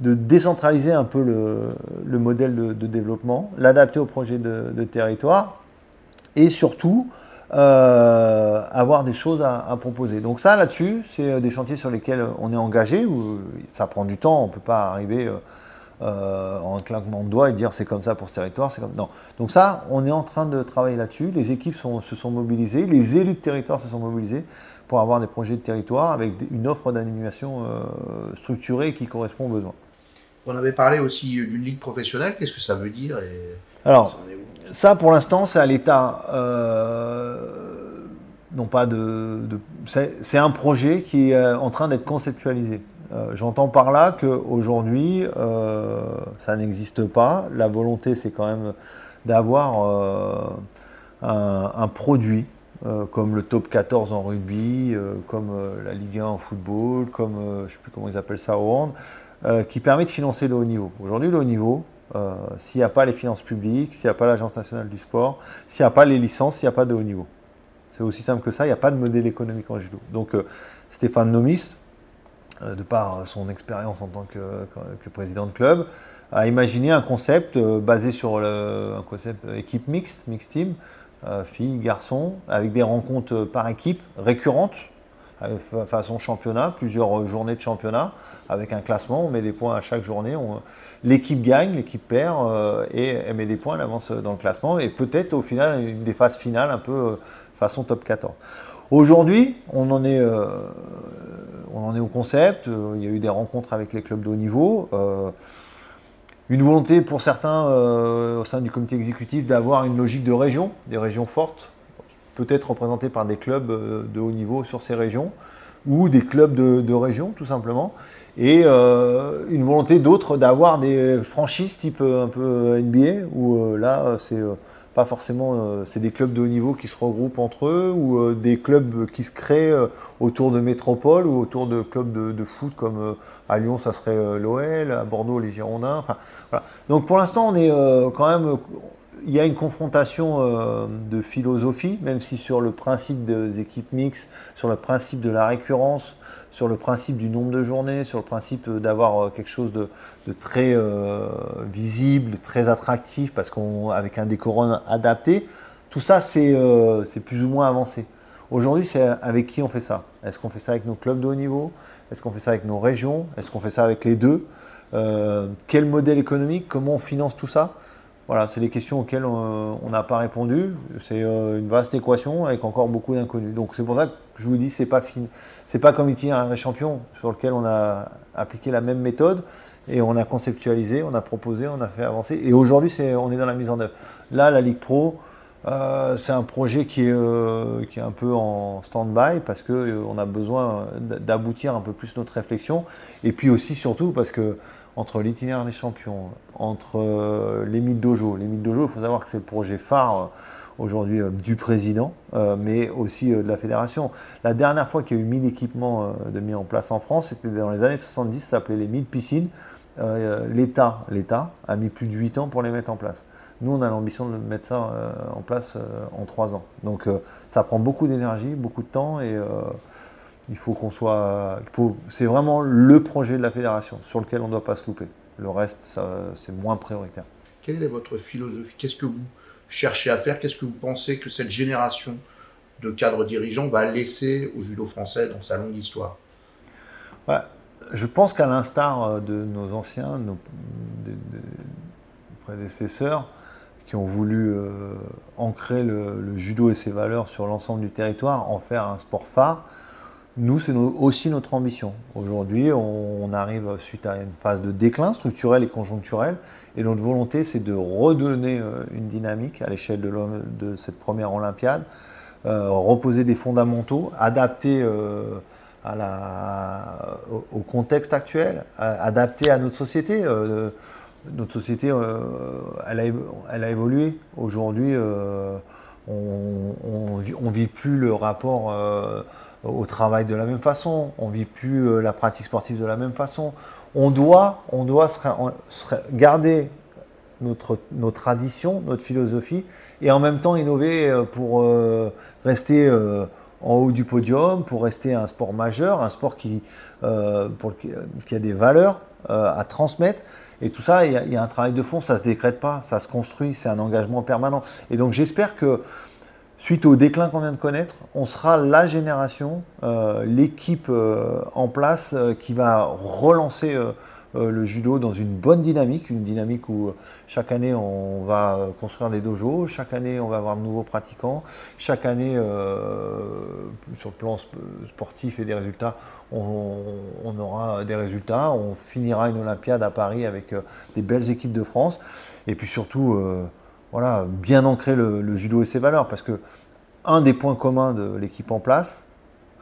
décentraliser 0.00 0.92
un 0.92 1.04
peu 1.04 1.22
le, 1.22 2.18
modèle 2.18 2.56
de, 2.56 2.86
développement, 2.86 3.52
l'adapter 3.56 4.00
au 4.00 4.06
projet 4.06 4.38
de 4.38 4.84
territoire 4.84 5.60
et 6.36 6.48
surtout 6.48 7.08
euh, 7.52 8.62
avoir 8.70 9.02
des 9.02 9.12
choses 9.12 9.42
à, 9.42 9.76
proposer. 9.80 10.20
Donc 10.20 10.38
ça, 10.38 10.54
là-dessus, 10.54 11.02
c'est 11.04 11.32
euh, 11.32 11.40
des 11.40 11.50
chantiers 11.50 11.74
sur 11.74 11.90
lesquels 11.90 12.24
on 12.38 12.52
est 12.52 12.56
engagé, 12.56 13.04
où 13.04 13.40
ça 13.68 13.88
prend 13.88 14.04
du 14.04 14.18
temps, 14.18 14.44
on 14.44 14.46
ne 14.46 14.52
peut 14.52 14.60
pas 14.60 14.90
arriver 14.90 15.28
euh, 16.00 16.60
en 16.60 16.78
un 16.78 16.80
claquement 16.80 17.24
de 17.24 17.28
doigts 17.28 17.50
et 17.50 17.52
dire 17.52 17.72
c'est 17.72 17.84
comme 17.84 18.04
ça 18.04 18.14
pour 18.14 18.28
ce 18.28 18.36
territoire, 18.36 18.70
c'est 18.70 18.80
comme... 18.80 18.94
Non. 18.96 19.08
Donc 19.38 19.50
ça, 19.50 19.84
on 19.90 20.06
est 20.06 20.12
en 20.12 20.22
train 20.22 20.46
de 20.46 20.62
travailler 20.62 20.96
là-dessus, 20.96 21.32
les 21.34 21.50
équipes 21.50 21.74
se 21.74 22.14
sont 22.14 22.30
mobilisées, 22.30 22.86
les 22.86 23.16
élus 23.16 23.34
de 23.34 23.40
territoire 23.40 23.80
se 23.80 23.88
sont 23.88 23.98
mobilisés 23.98 24.44
pour 24.86 25.00
avoir 25.00 25.18
des 25.18 25.26
projets 25.26 25.56
de 25.56 25.60
territoire 25.60 26.12
avec 26.12 26.34
une 26.52 26.68
offre 26.68 26.92
d'animation 26.92 27.64
structurée 28.34 28.94
qui 28.94 29.06
correspond 29.06 29.46
aux 29.46 29.50
besoins. 29.54 29.74
On 30.46 30.56
avait 30.56 30.72
parlé 30.72 31.00
aussi 31.00 31.28
d'une 31.30 31.62
ligue 31.62 31.80
professionnelle, 31.80 32.36
qu'est-ce 32.38 32.52
que 32.52 32.60
ça 32.60 32.76
veut 32.76 32.90
dire 32.90 33.18
et... 33.18 33.56
Alors, 33.84 34.18
ça, 34.70 34.94
pour 34.94 35.10
l'instant, 35.12 35.46
c'est 35.46 35.58
à 35.58 35.66
l'état. 35.66 36.24
Euh, 36.32 37.46
non 38.54 38.64
pas 38.64 38.86
de. 38.86 39.40
c'est 39.86 40.38
un 40.38 40.50
projet 40.50 41.02
qui 41.02 41.30
est 41.30 41.34
euh, 41.34 41.58
en 41.58 41.70
train 41.70 41.88
d'être 41.88 42.04
conceptualisé. 42.04 42.80
Euh, 43.12 43.32
j'entends 43.34 43.68
par 43.68 43.90
là 43.90 44.16
qu'aujourd'hui, 44.18 45.24
ça 46.38 46.56
n'existe 46.56 47.06
pas. 47.06 47.48
La 47.54 47.68
volonté, 47.68 48.14
c'est 48.14 48.30
quand 48.30 48.46
même 48.46 48.72
d'avoir 49.26 50.54
un, 51.22 51.88
produit 51.88 52.46
comme 53.12 53.34
le 53.34 53.42
top 53.42 53.68
14 53.68 54.12
en 54.12 54.22
rugby, 54.22 54.94
comme 55.26 55.50
la 55.84 55.92
Ligue 55.92 56.20
1 56.20 56.24
en 56.24 56.38
football, 56.38 57.06
comme 57.06 57.34
je 57.58 57.62
ne 57.64 57.68
sais 57.68 57.78
plus 57.82 57.90
comment 57.92 58.08
ils 58.08 58.16
appellent 58.16 58.38
ça 58.38 58.56
au 58.56 58.72
hand, 58.72 58.92
qui 59.68 59.80
permet 59.80 60.04
de 60.04 60.10
financer 60.10 60.48
le 60.48 60.54
haut 60.54 60.64
niveau. 60.64 60.92
Aujourd'hui, 61.02 61.30
le 61.30 61.38
haut 61.38 61.44
niveau, 61.44 61.84
euh, 62.14 62.34
s'il 62.58 62.80
n'y 62.80 62.84
a 62.84 62.88
pas 62.88 63.04
les 63.04 63.12
finances 63.12 63.42
publiques, 63.42 63.94
s'il 63.94 64.08
n'y 64.08 64.10
a 64.10 64.14
pas 64.14 64.26
l'Agence 64.26 64.54
nationale 64.56 64.88
du 64.88 64.98
sport, 64.98 65.38
s'il 65.66 65.84
n'y 65.84 65.86
a 65.86 65.90
pas 65.90 66.04
les 66.04 66.18
licences, 66.18 66.56
s'il 66.56 66.66
n'y 66.66 66.72
a 66.72 66.76
pas 66.76 66.84
de 66.84 66.94
haut 66.94 67.02
niveau. 67.02 67.26
C'est 67.92 68.02
aussi 68.02 68.22
simple 68.22 68.42
que 68.42 68.50
ça, 68.50 68.64
il 68.64 68.68
n'y 68.68 68.72
a 68.72 68.76
pas 68.76 68.90
de 68.90 68.96
modèle 68.96 69.26
économique 69.26 69.70
en 69.70 69.78
judo. 69.78 69.98
Donc 70.12 70.34
euh, 70.34 70.44
Stéphane 70.88 71.30
Nomis, 71.30 71.76
euh, 72.62 72.74
de 72.74 72.82
par 72.82 73.26
son 73.26 73.48
expérience 73.48 74.02
en 74.02 74.08
tant 74.08 74.24
que, 74.24 74.66
président 75.10 75.46
de 75.46 75.52
club, 75.52 75.86
a 76.32 76.46
imaginé 76.46 76.90
un 76.90 77.02
concept 77.02 77.58
basé 77.58 78.12
sur 78.12 78.38
un 78.38 79.02
concept 79.02 79.44
équipe 79.56 79.88
mixte, 79.88 80.28
mixed 80.28 80.48
team, 80.48 80.74
filles, 81.44 81.78
garçons, 81.78 82.34
avec 82.46 82.70
des 82.70 82.84
rencontres 82.84 83.44
par 83.46 83.66
équipe 83.66 84.00
récurrentes, 84.16 84.76
façon 85.86 86.18
championnat, 86.18 86.74
plusieurs 86.76 87.26
journées 87.26 87.54
de 87.54 87.60
championnat, 87.60 88.12
avec 88.48 88.72
un 88.72 88.80
classement, 88.80 89.24
on 89.26 89.30
met 89.30 89.42
des 89.42 89.52
points 89.52 89.74
à 89.74 89.80
chaque 89.80 90.02
journée, 90.02 90.36
l'équipe 91.04 91.40
gagne, 91.42 91.72
l'équipe 91.72 92.06
perd, 92.06 92.36
euh, 92.50 92.86
et 92.92 93.08
elle 93.08 93.36
met 93.36 93.46
des 93.46 93.56
points, 93.56 93.76
elle 93.76 93.82
avance 93.82 94.10
dans 94.10 94.32
le 94.32 94.36
classement, 94.36 94.78
et 94.78 94.90
peut-être 94.90 95.32
au 95.32 95.42
final 95.42 95.82
une 95.82 96.04
des 96.04 96.12
phases 96.12 96.36
finales 96.36 96.70
un 96.70 96.78
peu 96.78 96.92
euh, 96.92 97.16
façon 97.56 97.84
top 97.84 98.04
14. 98.04 98.34
Aujourd'hui, 98.90 99.56
on, 99.72 99.90
en 99.90 100.04
est, 100.04 100.18
euh, 100.18 100.46
on 101.72 101.84
en 101.86 101.96
est 101.96 102.00
au 102.00 102.06
concept, 102.06 102.66
il 102.66 103.02
y 103.02 103.06
a 103.06 103.10
eu 103.10 103.18
des 103.18 103.28
rencontres 103.28 103.72
avec 103.72 103.92
les 103.92 104.02
clubs 104.02 104.20
de 104.22 104.28
haut 104.28 104.36
niveau, 104.36 104.88
une 106.48 106.62
volonté 106.62 107.00
pour 107.00 107.20
certains 107.20 107.66
au 107.66 108.44
sein 108.44 108.60
du 108.60 108.72
comité 108.72 108.96
exécutif 108.96 109.46
d'avoir 109.46 109.84
une 109.84 109.96
logique 109.96 110.24
de 110.24 110.32
région, 110.32 110.72
des 110.88 110.98
régions 110.98 111.26
fortes, 111.26 111.70
peut-être 112.44 112.70
représentés 112.70 113.10
par 113.10 113.26
des 113.26 113.36
clubs 113.36 113.70
euh, 113.70 114.02
de 114.14 114.20
haut 114.20 114.30
niveau 114.30 114.64
sur 114.64 114.80
ces 114.80 114.94
régions 114.94 115.32
ou 115.86 116.08
des 116.08 116.20
clubs 116.20 116.54
de, 116.54 116.94
région 116.94 117.32
tout 117.34 117.44
simplement. 117.44 117.92
Et 118.36 118.62
euh, 118.64 119.44
une 119.50 119.64
volonté 119.64 119.98
d'autres 119.98 120.36
d'avoir 120.36 120.78
des 120.78 121.18
franchises 121.22 121.78
type 121.78 122.00
euh, 122.00 122.24
un 122.24 122.28
peu 122.28 122.78
NBA 122.80 123.26
où 123.34 123.76
là 123.76 124.16
c'est 124.18 124.40
pas 124.94 125.04
forcément 125.04 125.84
c'est 125.84 126.00
des 126.00 126.10
clubs 126.10 126.32
de 126.32 126.40
haut 126.40 126.48
niveau 126.48 126.74
qui 126.74 126.88
se 126.88 126.96
regroupent 126.98 127.38
entre 127.38 127.66
eux 127.66 127.94
ou 127.96 128.34
des 128.34 128.58
clubs 128.58 129.06
qui 129.06 129.22
se 129.22 129.30
créent 129.30 129.72
autour 130.18 130.50
de 130.50 130.60
métropoles 130.60 131.26
ou 131.26 131.40
autour 131.40 131.68
de 131.68 131.80
clubs 131.80 132.12
de, 132.12 132.44
foot 132.44 132.72
comme 132.74 133.14
à 133.48 133.58
Lyon 133.58 133.78
ça 133.78 133.92
serait 133.92 134.38
l'OL 134.40 134.90
à 134.90 135.04
Bordeaux 135.04 135.38
les 135.38 135.52
Girondins 135.52 135.98
enfin 135.98 136.16
donc 136.88 137.06
pour 137.06 137.18
l'instant 137.18 137.50
on 137.50 137.54
est 137.54 137.70
quand 138.16 138.28
même 138.28 138.58
il 139.26 139.32
y 139.32 139.40
a 139.40 139.44
une 139.44 139.54
confrontation 139.54 140.40
euh, 140.40 140.86
de 141.10 141.22
philosophie, 141.22 141.98
même 142.02 142.20
si 142.20 142.36
sur 142.36 142.60
le 142.60 142.70
principe 142.70 143.24
des 143.24 143.60
équipes 143.60 143.92
mixtes, 143.92 144.28
sur 144.54 144.68
le 144.68 144.76
principe 144.76 145.20
de 145.20 145.30
la 145.30 145.46
récurrence, 145.46 146.16
sur 146.50 146.68
le 146.68 146.76
principe 146.76 147.16
du 147.16 147.28
nombre 147.28 147.50
de 147.50 147.62
journées, 147.62 148.04
sur 148.04 148.18
le 148.18 148.24
principe 148.24 148.68
d'avoir 148.68 149.26
euh, 149.26 149.30
quelque 149.30 149.50
chose 149.50 149.72
de, 149.72 149.88
très 150.32 150.74
euh, 150.74 151.28
visible, 151.72 152.38
très 152.38 152.68
attractif, 152.68 153.32
parce 153.32 153.50
qu'avec 153.50 154.18
un 154.18 154.26
décorum 154.26 154.80
adapté, 154.86 155.46
tout 155.90 156.00
ça 156.00 156.20
c'est 156.20 156.54
plus 157.24 157.44
ou 157.44 157.48
moins 157.48 157.68
avancé. 157.68 158.06
Aujourd'hui, 158.50 158.84
c'est 158.84 159.02
avec 159.22 159.46
qui 159.46 159.62
on 159.62 159.68
fait 159.68 159.80
ça? 159.80 160.04
Est-ce 160.24 160.38
qu'on 160.38 160.48
fait 160.48 160.58
ça 160.58 160.72
avec 160.72 160.84
nos 160.84 160.94
clubs 160.94 161.20
de 161.20 161.26
haut 161.26 161.34
niveau? 161.34 161.72
Est-ce 162.10 162.20
qu'on 162.20 162.30
fait 162.30 162.40
ça 162.40 162.50
avec 162.50 162.64
nos 162.64 162.80
régions? 162.80 163.26
Est-ce 163.36 163.50
qu'on 163.50 163.60
fait 163.60 163.70
ça 163.70 163.84
avec 163.84 164.04
les 164.04 164.16
deux? 164.16 164.46
Quel 165.68 165.86
modèle 165.86 166.18
économique? 166.18 166.66
Comment 166.68 166.94
on 166.94 166.98
finance 166.98 167.36
tout 167.36 167.46
ça? 167.46 167.74
Voilà, 168.30 168.46
c'est 168.46 168.60
les 168.60 168.68
questions 168.68 169.00
auxquelles 169.00 169.24
on 169.24 169.90
n'a 169.90 170.04
pas 170.04 170.18
répondu. 170.18 170.76
C'est 171.00 171.20
euh, 171.20 171.58
une 171.58 171.66
vaste 171.66 171.94
équation 171.94 172.46
avec 172.46 172.62
encore 172.62 172.86
beaucoup 172.86 173.16
d'inconnus. 173.16 173.52
Donc 173.52 173.74
c'est 173.74 173.82
pour 173.82 173.96
ça 173.96 174.06
que 174.06 174.12
je 174.36 174.46
vous 174.46 174.56
dis, 174.56 174.70
c'est 174.70 174.86
pas 174.86 175.00
fin... 175.00 175.22
c'est 175.66 175.80
pas 175.80 175.92
comme 175.92 176.14
un 176.30 176.54
champion 176.54 177.00
sur 177.18 177.32
lequel 177.32 177.52
on 177.52 177.64
a 177.64 178.08
appliqué 178.36 178.70
la 178.70 178.82
même 178.82 179.00
méthode 179.00 179.42
et 179.88 180.00
on 180.00 180.14
a 180.14 180.22
conceptualisé, 180.22 181.02
on 181.02 181.12
a 181.12 181.22
proposé, 181.22 181.66
on 181.66 181.80
a 181.80 181.88
fait 181.88 182.04
avancer. 182.04 182.40
Et 182.40 182.52
aujourd'hui, 182.52 182.96
on 183.18 183.32
est 183.32 183.36
dans 183.36 183.46
la 183.46 183.54
mise 183.54 183.68
en 183.68 183.80
œuvre. 183.80 183.94
Là, 184.30 184.52
la 184.52 184.60
Ligue 184.60 184.78
Pro, 184.78 185.18
euh, 185.66 186.16
c'est 186.16 186.30
un 186.30 186.44
projet 186.44 186.86
qui 186.86 187.02
est, 187.02 187.12
euh, 187.12 187.84
qui 187.90 187.98
est 187.98 188.02
un 188.02 188.12
peu 188.12 188.32
en 188.32 188.80
stand-by 188.82 189.40
parce 189.44 189.64
qu'on 189.64 190.18
a 190.18 190.24
besoin 190.24 190.86
d'aboutir 191.00 191.74
un 191.74 191.80
peu 191.80 191.90
plus 191.90 192.16
notre 192.16 192.34
réflexion. 192.34 192.84
Et 193.24 193.32
puis 193.32 193.50
aussi, 193.50 193.74
surtout, 193.74 194.12
parce 194.12 194.30
que 194.30 194.56
entre 195.00 195.22
l'itinéraire 195.22 195.64
des 195.64 195.72
champions, 195.72 196.26
entre 196.54 196.98
euh, 196.98 197.64
les 197.64 197.80
mythes 197.80 198.00
dojo. 198.00 198.36
Les 198.36 198.44
mythes 198.44 198.60
dojo, 198.60 198.82
il 198.82 198.88
faut 198.88 199.00
savoir 199.00 199.24
que 199.24 199.30
c'est 199.30 199.38
le 199.38 199.42
projet 199.42 199.78
phare 199.78 200.18
euh, 200.18 200.26
aujourd'hui 200.78 201.22
euh, 201.22 201.30
du 201.30 201.56
président, 201.56 202.12
mais 202.58 202.90
aussi 202.90 203.30
de 203.30 203.40
la 203.40 203.56
fédération. 203.56 204.10
La 204.44 204.52
dernière 204.52 204.88
fois 204.90 205.02
qu'il 205.02 205.16
y 205.16 205.20
a 205.20 205.22
eu 205.22 205.26
1000 205.26 205.46
équipements 205.46 206.12
de 206.32 206.40
mis 206.40 206.54
en 206.54 206.64
place 206.64 206.90
en 206.90 207.00
France, 207.00 207.28
c'était 207.28 207.48
dans 207.48 207.70
les 207.70 207.82
années 207.82 207.96
70, 207.96 208.40
ça 208.40 208.50
s'appelait 208.50 208.76
les 208.76 208.88
1000 208.88 209.04
piscines. 209.06 209.48
L'État, 210.48 211.02
l'État 211.10 211.50
a 211.66 211.76
mis 211.76 211.88
plus 211.88 212.06
de 212.06 212.14
8 212.14 212.38
ans 212.38 212.48
pour 212.48 212.62
les 212.62 212.70
mettre 212.70 212.90
en 212.90 212.96
place. 212.96 213.24
Nous, 213.60 213.72
on 213.72 213.82
a 213.82 213.90
l'ambition 213.90 214.28
de 214.28 214.36
mettre 214.36 214.68
ça 214.68 214.90
en 215.34 215.42
place 215.42 215.76
en 216.16 216.24
3 216.24 216.54
ans. 216.54 216.62
Donc 216.82 217.08
ça 217.48 217.64
prend 217.64 217.78
beaucoup 217.78 218.06
d'énergie, 218.06 218.54
beaucoup 218.54 218.82
de 218.82 218.88
temps 218.88 219.20
et 219.20 219.36
il 220.50 220.56
faut 220.56 220.74
qu'on 220.74 220.90
soit. 220.90 221.62
c'est 222.08 222.26
vraiment 222.26 222.60
le 222.60 223.02
projet 223.02 223.38
de 223.38 223.42
la 223.42 223.50
fédération 223.50 223.98
sur 224.00 224.20
lequel 224.20 224.40
on 224.40 224.46
ne 224.46 224.50
doit 224.50 224.64
pas 224.64 224.76
se 224.76 224.86
louper. 224.86 225.06
Le 225.38 225.48
reste, 225.48 225.98
c'est 226.34 226.52
moins 226.52 226.76
prioritaire. 226.76 227.24
Quelle 227.62 227.82
est 227.82 227.86
votre 227.86 228.18
philosophie? 228.18 228.74
Qu'est-ce 228.76 228.96
que 228.96 229.06
vous 229.06 229.24
cherchez 229.68 230.10
à 230.10 230.18
faire? 230.18 230.38
Qu'est-ce 230.38 230.56
que 230.56 230.66
vous 230.66 230.72
pensez 230.72 231.18
que 231.18 231.30
cette 231.30 231.50
génération 231.50 232.16
de 232.82 232.90
cadres 232.90 233.24
dirigeants 233.24 233.68
va 233.68 233.90
laisser 233.90 234.52
au 234.58 234.60
judo 234.60 234.86
français 234.86 235.28
dans 235.28 235.42
sa 235.42 235.56
longue 235.56 235.76
histoire? 235.76 236.18
Je 237.92 238.06
pense 238.06 238.32
qu'à 238.32 238.46
l'instar 238.46 239.02
euh, 239.02 239.20
de 239.20 239.44
nos 239.44 239.72
anciens, 239.72 240.18
nos, 240.18 240.38
prédécesseurs, 242.44 243.28
qui 243.86 243.96
ont 243.96 244.04
voulu 244.04 244.52
euh, 244.52 244.94
ancrer 245.36 245.82
le, 245.82 246.36
judo 246.36 246.70
et 246.70 246.74
ses 246.74 246.90
valeurs 246.90 247.28
sur 247.28 247.46
l'ensemble 247.46 247.80
du 247.80 247.90
territoire, 247.90 248.50
en 248.50 248.58
faire 248.58 248.86
un 248.86 248.98
sport 248.98 249.26
phare, 249.26 249.64
nous, 250.36 250.60
c'est 250.60 250.72
aussi 250.72 251.28
notre 251.28 251.54
ambition. 251.54 251.92
Aujourd'hui, 252.14 252.70
on, 252.72 253.32
arrive 253.32 253.76
suite 253.78 254.06
à 254.06 254.16
une 254.16 254.32
phase 254.40 254.60
de 254.60 254.70
déclin 254.70 255.12
structurel 255.12 255.62
et 255.64 255.68
conjoncturel, 255.68 256.36
et 256.76 256.82
notre 256.82 257.00
volonté, 257.00 257.42
c'est 257.44 257.62
de 257.62 257.72
redonner 257.74 258.58
euh, 258.58 258.84
une 258.92 259.06
dynamique 259.06 259.62
à 259.62 259.68
l'échelle 259.68 260.00
de, 260.00 260.76
cette 260.76 260.98
première 260.98 261.32
Olympiade, 261.32 261.82
euh, 262.46 262.70
reposer 262.70 263.24
des 263.24 263.34
fondamentaux, 263.34 264.12
adapter 264.18 264.82
euh, 264.82 265.40
au, 267.52 267.60
contexte 267.60 268.12
actuel, 268.12 268.64
adapter 268.78 269.50
à 269.50 269.58
notre 269.58 269.76
société. 269.76 270.22
notre 270.22 271.52
société, 271.52 271.90
a, 271.90 272.04
elle, 272.88 273.64
a, 273.64 273.70
évolué. 273.70 274.18
Aujourd'hui, 274.36 274.94
on 276.06 277.18
ne 277.20 277.50
vit 277.50 277.66
plus 277.66 277.96
le 277.96 278.12
rapport 278.12 278.74
au 279.64 279.84
travail 279.86 280.24
de 280.24 280.34
la 280.34 280.44
même 280.44 280.58
façon, 280.58 281.12
on 281.18 281.28
vit 281.28 281.44
plus 281.44 282.00
la 282.00 282.12
pratique 282.12 282.46
sportive 282.46 282.80
de 282.80 282.86
la 282.86 282.96
même 282.96 283.12
façon. 283.12 283.52
On 283.94 284.10
doit, 284.10 284.62
on 284.72 284.84
doit 284.84 285.08
garder 286.12 286.70
notre, 287.40 287.78
nos 287.92 288.10
traditions, 288.10 288.82
notre 288.86 289.02
philosophie, 289.02 289.64
et 290.00 290.10
en 290.10 290.18
même 290.18 290.40
temps 290.40 290.56
innover 290.56 291.24
pour 291.32 291.66
rester 292.44 292.90
en 293.62 293.74
haut 293.74 293.92
du 293.92 294.04
podium, 294.04 294.64
pour 294.64 294.84
rester 294.84 295.14
un 295.14 295.26
sport 295.26 295.52
majeur, 295.52 296.02
un 296.02 296.10
sport 296.10 296.36
qui, 296.36 296.62
a 297.02 297.48
des 298.30 298.52
valeurs 298.52 299.00
à 299.28 299.64
transmettre. 299.68 300.22
Et 300.62 300.70
tout 300.70 300.82
ça, 300.82 301.06
il 301.06 301.12
y, 301.12 301.36
a, 301.36 301.42
un 301.42 301.46
travail 301.46 301.72
de 301.72 301.82
fond, 301.82 302.00
ça 302.00 302.14
ne 302.14 302.18
se 302.18 302.22
décrète 302.22 302.60
pas, 302.60 302.82
ça 302.82 302.98
se 303.00 303.08
construit, 303.08 303.54
c'est 303.54 303.68
un 303.68 303.78
engagement 303.78 304.22
permanent. 304.22 304.62
Et 304.90 304.96
donc 304.96 305.12
j'espère 305.12 305.56
que 305.56 305.80
suite 306.60 306.84
au 306.84 306.94
déclin 306.94 307.28
qu'on 307.28 307.40
vient 307.40 307.52
de 307.52 307.56
connaître, 307.56 307.96
on 308.14 308.26
sera 308.26 308.58
la 308.58 308.86
génération, 308.86 309.62
euh, 309.82 310.26
l'équipe 310.26 310.88
euh, 310.90 311.40
en 311.54 311.68
place 311.68 312.12
euh, 312.14 312.34
qui 312.34 312.52
va 312.52 312.84
relancer 312.84 313.76
le 314.32 314.64
judo 314.64 315.00
dans 315.00 315.10
une 315.10 315.34
bonne 315.34 315.60
dynamique, 315.60 316.08
une 316.08 316.22
dynamique 316.22 316.68
où 316.68 316.92
chaque 317.26 317.50
année 317.50 317.74
on 317.74 318.22
va 318.22 318.68
construire 318.78 319.10
des 319.10 319.20
dojos, 319.20 319.66
chaque 319.66 319.92
année 319.92 320.20
on 320.20 320.28
va 320.28 320.36
avoir 320.36 320.56
de 320.56 320.62
nouveaux 320.62 320.84
pratiquants, 320.84 321.42
chaque 321.78 322.06
année 322.06 322.34
sur 323.98 324.10
le 324.10 324.14
plan 324.16 324.36
sportif 324.86 325.40
et 325.40 325.44
des 325.44 325.54
résultats, 325.54 325.96
on, 326.30 327.34
aura 327.40 327.84
des 327.84 327.96
résultats, 327.96 328.52
on 328.52 328.76
finira 328.76 329.30
une 329.30 329.38
Olympiade 329.38 329.82
à 329.82 329.90
Paris 329.90 330.24
avec 330.24 330.54
des 330.94 331.02
belles 331.02 331.28
équipes 331.28 331.52
de 331.52 331.64
France. 331.64 331.98
Et 332.46 332.54
puis 332.54 332.68
surtout 332.68 333.18
voilà, 333.92 334.26
bien 334.28 334.64
ancrer 334.64 334.94
le, 334.94 335.36
judo 335.36 335.62
et 335.62 335.66
ses 335.66 335.78
valeurs 335.78 336.08
parce 336.08 336.22
que 336.22 336.40
un 337.04 337.22
des 337.22 337.32
points 337.32 337.56
communs 337.56 337.92
de 337.92 338.16
l'équipe 338.16 338.50
en 338.50 338.60
place, 338.60 339.06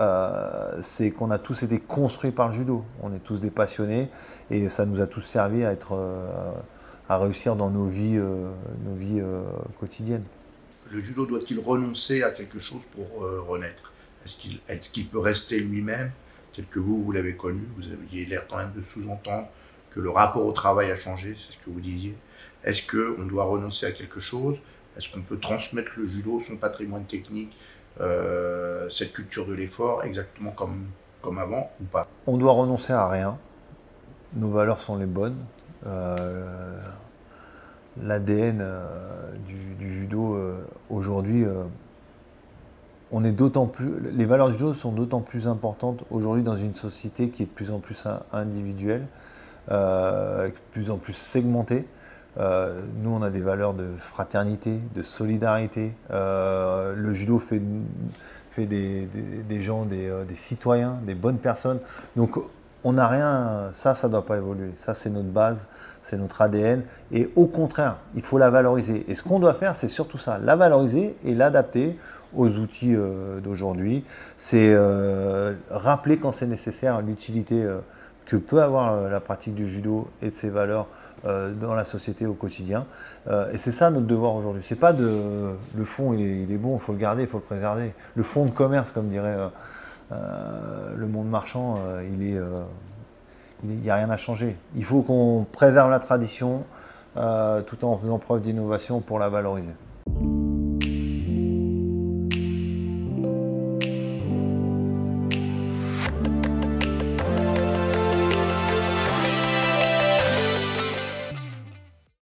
euh, 0.00 0.78
c'est 0.80 1.10
qu'on 1.10 1.30
a 1.30 1.38
tous 1.38 1.62
été 1.62 1.78
construits 1.78 2.30
par 2.30 2.48
le 2.48 2.54
judo. 2.54 2.84
On 3.02 3.12
est 3.14 3.20
tous 3.20 3.40
des 3.40 3.50
passionnés 3.50 4.08
et 4.50 4.68
ça 4.68 4.86
nous 4.86 5.00
a 5.00 5.06
tous 5.06 5.20
servi 5.20 5.64
à, 5.64 5.72
être, 5.72 5.94
euh, 5.94 6.52
à 7.08 7.18
réussir 7.18 7.56
dans 7.56 7.70
nos 7.70 7.86
vies, 7.86 8.16
euh, 8.16 8.50
nos 8.84 8.94
vies 8.94 9.22
quotidiennes. 9.80 10.24
Le 10.90 11.00
judo 11.00 11.26
doit-il 11.26 11.60
renoncer 11.60 12.22
à 12.22 12.30
quelque 12.30 12.58
chose 12.58 12.82
pour 12.94 13.26
renaître? 13.46 13.92
Est-ce 14.24 14.90
qu'il 14.90 15.08
peut 15.08 15.18
rester 15.18 15.58
lui-même? 15.60 16.10
Tel 16.54 16.66
que 16.66 16.78
vous, 16.78 17.02
vous 17.04 17.12
l'avez 17.12 17.34
connu 17.34 17.68
Vous 17.76 17.84
aviez 17.84 18.24
l'air 18.24 18.46
quand 18.48 18.56
même 18.56 18.72
de 18.74 18.82
sous-entendre 18.82 19.48
que 19.90 20.00
le 20.00 20.10
rapport 20.10 20.44
au 20.44 20.52
travail 20.52 20.90
a 20.90 20.96
changé, 20.96 21.36
c'est 21.38 21.52
ce 21.52 21.58
que 21.58 21.70
vous 21.70 21.80
disiez? 21.80 22.14
Est-ce 22.68 22.82
qu'on 22.82 23.24
doit 23.24 23.44
renoncer 23.44 23.86
à 23.86 23.92
quelque 23.92 24.20
chose? 24.20 24.56
Est-ce 24.94 25.10
qu'on 25.10 25.22
peut 25.22 25.38
transmettre 25.38 25.92
le 25.96 26.04
judo, 26.04 26.38
son 26.38 26.58
patrimoine 26.58 27.04
technique 27.04 27.56
euh, 27.98 28.88
cette 28.90 29.14
culture 29.14 29.46
de 29.46 29.54
l'effort 29.54 30.04
exactement 30.04 30.50
comme, 30.50 31.38
avant 31.38 31.70
ou 31.80 31.84
pas? 31.84 32.06
On 32.26 32.36
doit 32.36 32.52
renoncer 32.52 32.92
à 32.92 33.08
rien. 33.08 33.38
Nos 34.34 34.50
valeurs 34.50 34.78
sont 34.80 34.96
les 34.96 35.06
bonnes. 35.06 35.38
Euh, 35.86 36.78
L'ADN 38.02 38.58
euh, 38.60 39.32
du, 39.80 39.90
judo 39.90 40.38
aujourd'hui, 40.90 41.46
on 43.10 43.24
est 43.24 43.32
d'autant 43.32 43.66
plus. 43.66 44.12
Les 44.12 44.26
valeurs 44.26 44.48
du 44.50 44.58
judo 44.58 44.74
sont 44.74 44.92
d'autant 44.92 45.22
plus 45.22 45.46
importantes 45.46 46.04
aujourd'hui 46.10 46.42
dans 46.42 46.56
une 46.56 46.74
société 46.74 47.30
qui 47.30 47.44
est 47.44 47.46
de 47.46 47.50
plus 47.50 47.70
en 47.70 47.78
plus 47.78 48.06
individuelle, 48.30 49.06
de 49.70 50.52
plus 50.70 50.90
en 50.90 50.98
plus 50.98 51.14
segmentée. 51.14 51.86
Euh, 52.38 52.80
nous, 53.02 53.10
on 53.10 53.22
a 53.22 53.30
des 53.30 53.40
valeurs 53.40 53.74
de 53.74 53.86
fraternité, 53.96 54.78
de 54.94 55.02
solidarité. 55.02 55.92
Euh, 56.10 56.94
le 56.94 57.12
judo 57.12 57.38
fait, 57.38 57.60
des, 58.58 59.08
gens, 59.60 59.86
euh, 59.90 60.24
des, 60.24 60.34
citoyens, 60.34 60.98
des 61.04 61.14
bonnes 61.14 61.38
personnes. 61.38 61.80
Donc, 62.16 62.38
on 62.84 62.92
n'a 62.92 63.08
rien, 63.08 63.70
ça, 63.72 63.94
ça 63.96 64.06
ne 64.06 64.12
doit 64.12 64.24
pas 64.24 64.36
évoluer. 64.36 64.70
Ça, 64.76 64.94
c'est 64.94 65.10
notre 65.10 65.28
base, 65.28 65.66
c'est 66.02 66.16
notre 66.16 66.40
ADN. 66.40 66.82
Et 67.10 67.28
au 67.34 67.46
contraire, 67.46 67.98
il 68.14 68.22
faut 68.22 68.38
la 68.38 68.50
valoriser. 68.50 69.04
Et 69.08 69.16
ce 69.16 69.24
qu'on 69.24 69.40
doit 69.40 69.54
faire, 69.54 69.74
c'est 69.74 69.88
surtout 69.88 70.18
ça, 70.18 70.38
la 70.38 70.54
valoriser 70.54 71.16
et 71.24 71.34
l'adapter 71.34 71.98
aux 72.36 72.58
outils 72.58 72.94
d'aujourd'hui. 73.42 74.04
C'est 74.36 74.76
rappeler 75.70 76.18
quand 76.18 76.30
c'est 76.30 76.46
nécessaire 76.46 77.00
l'utilité 77.02 77.66
que 78.28 78.36
peut 78.36 78.62
avoir 78.62 79.08
la 79.08 79.20
pratique 79.20 79.54
du 79.54 79.66
judo 79.66 80.06
et 80.20 80.26
de 80.26 80.34
ses 80.34 80.50
valeurs 80.50 80.86
euh, 81.24 81.52
dans 81.52 81.74
la 81.74 81.84
société 81.84 82.26
au 82.26 82.34
quotidien. 82.34 82.86
Euh, 83.26 83.50
et 83.50 83.58
c'est 83.58 83.72
ça 83.72 83.90
notre 83.90 84.06
devoir 84.06 84.34
aujourd'hui. 84.34 84.62
C'est 84.64 84.76
pas 84.76 84.92
de 84.92 85.56
le 85.74 85.84
fond, 85.84 86.12
il 86.12 86.52
est, 86.52 86.58
bon, 86.58 86.76
il 86.76 86.80
faut 86.80 86.92
le 86.92 86.98
garder, 86.98 87.22
il 87.22 87.28
faut 87.28 87.38
le 87.38 87.42
préserver. 87.42 87.94
Le 88.14 88.22
fond 88.22 88.44
de 88.44 88.50
commerce, 88.50 88.90
comme 88.90 89.08
dirait 89.08 89.36
euh, 90.12 90.94
le 90.94 91.06
monde 91.08 91.28
marchand, 91.28 91.78
il 92.12 92.22
est, 92.22 92.38
il 93.64 93.78
n'y 93.78 93.90
a 93.90 93.96
rien 93.96 94.10
à 94.10 94.16
changer. 94.18 94.56
Il 94.76 94.84
faut 94.84 95.02
qu'on 95.02 95.46
préserve 95.50 95.90
la 95.90 95.98
tradition 95.98 96.64
tout 97.16 97.84
en 97.84 97.96
faisant 97.96 98.18
preuve 98.18 98.42
d'innovation 98.42 99.00
pour 99.00 99.18
la 99.18 99.28
valoriser. 99.30 99.74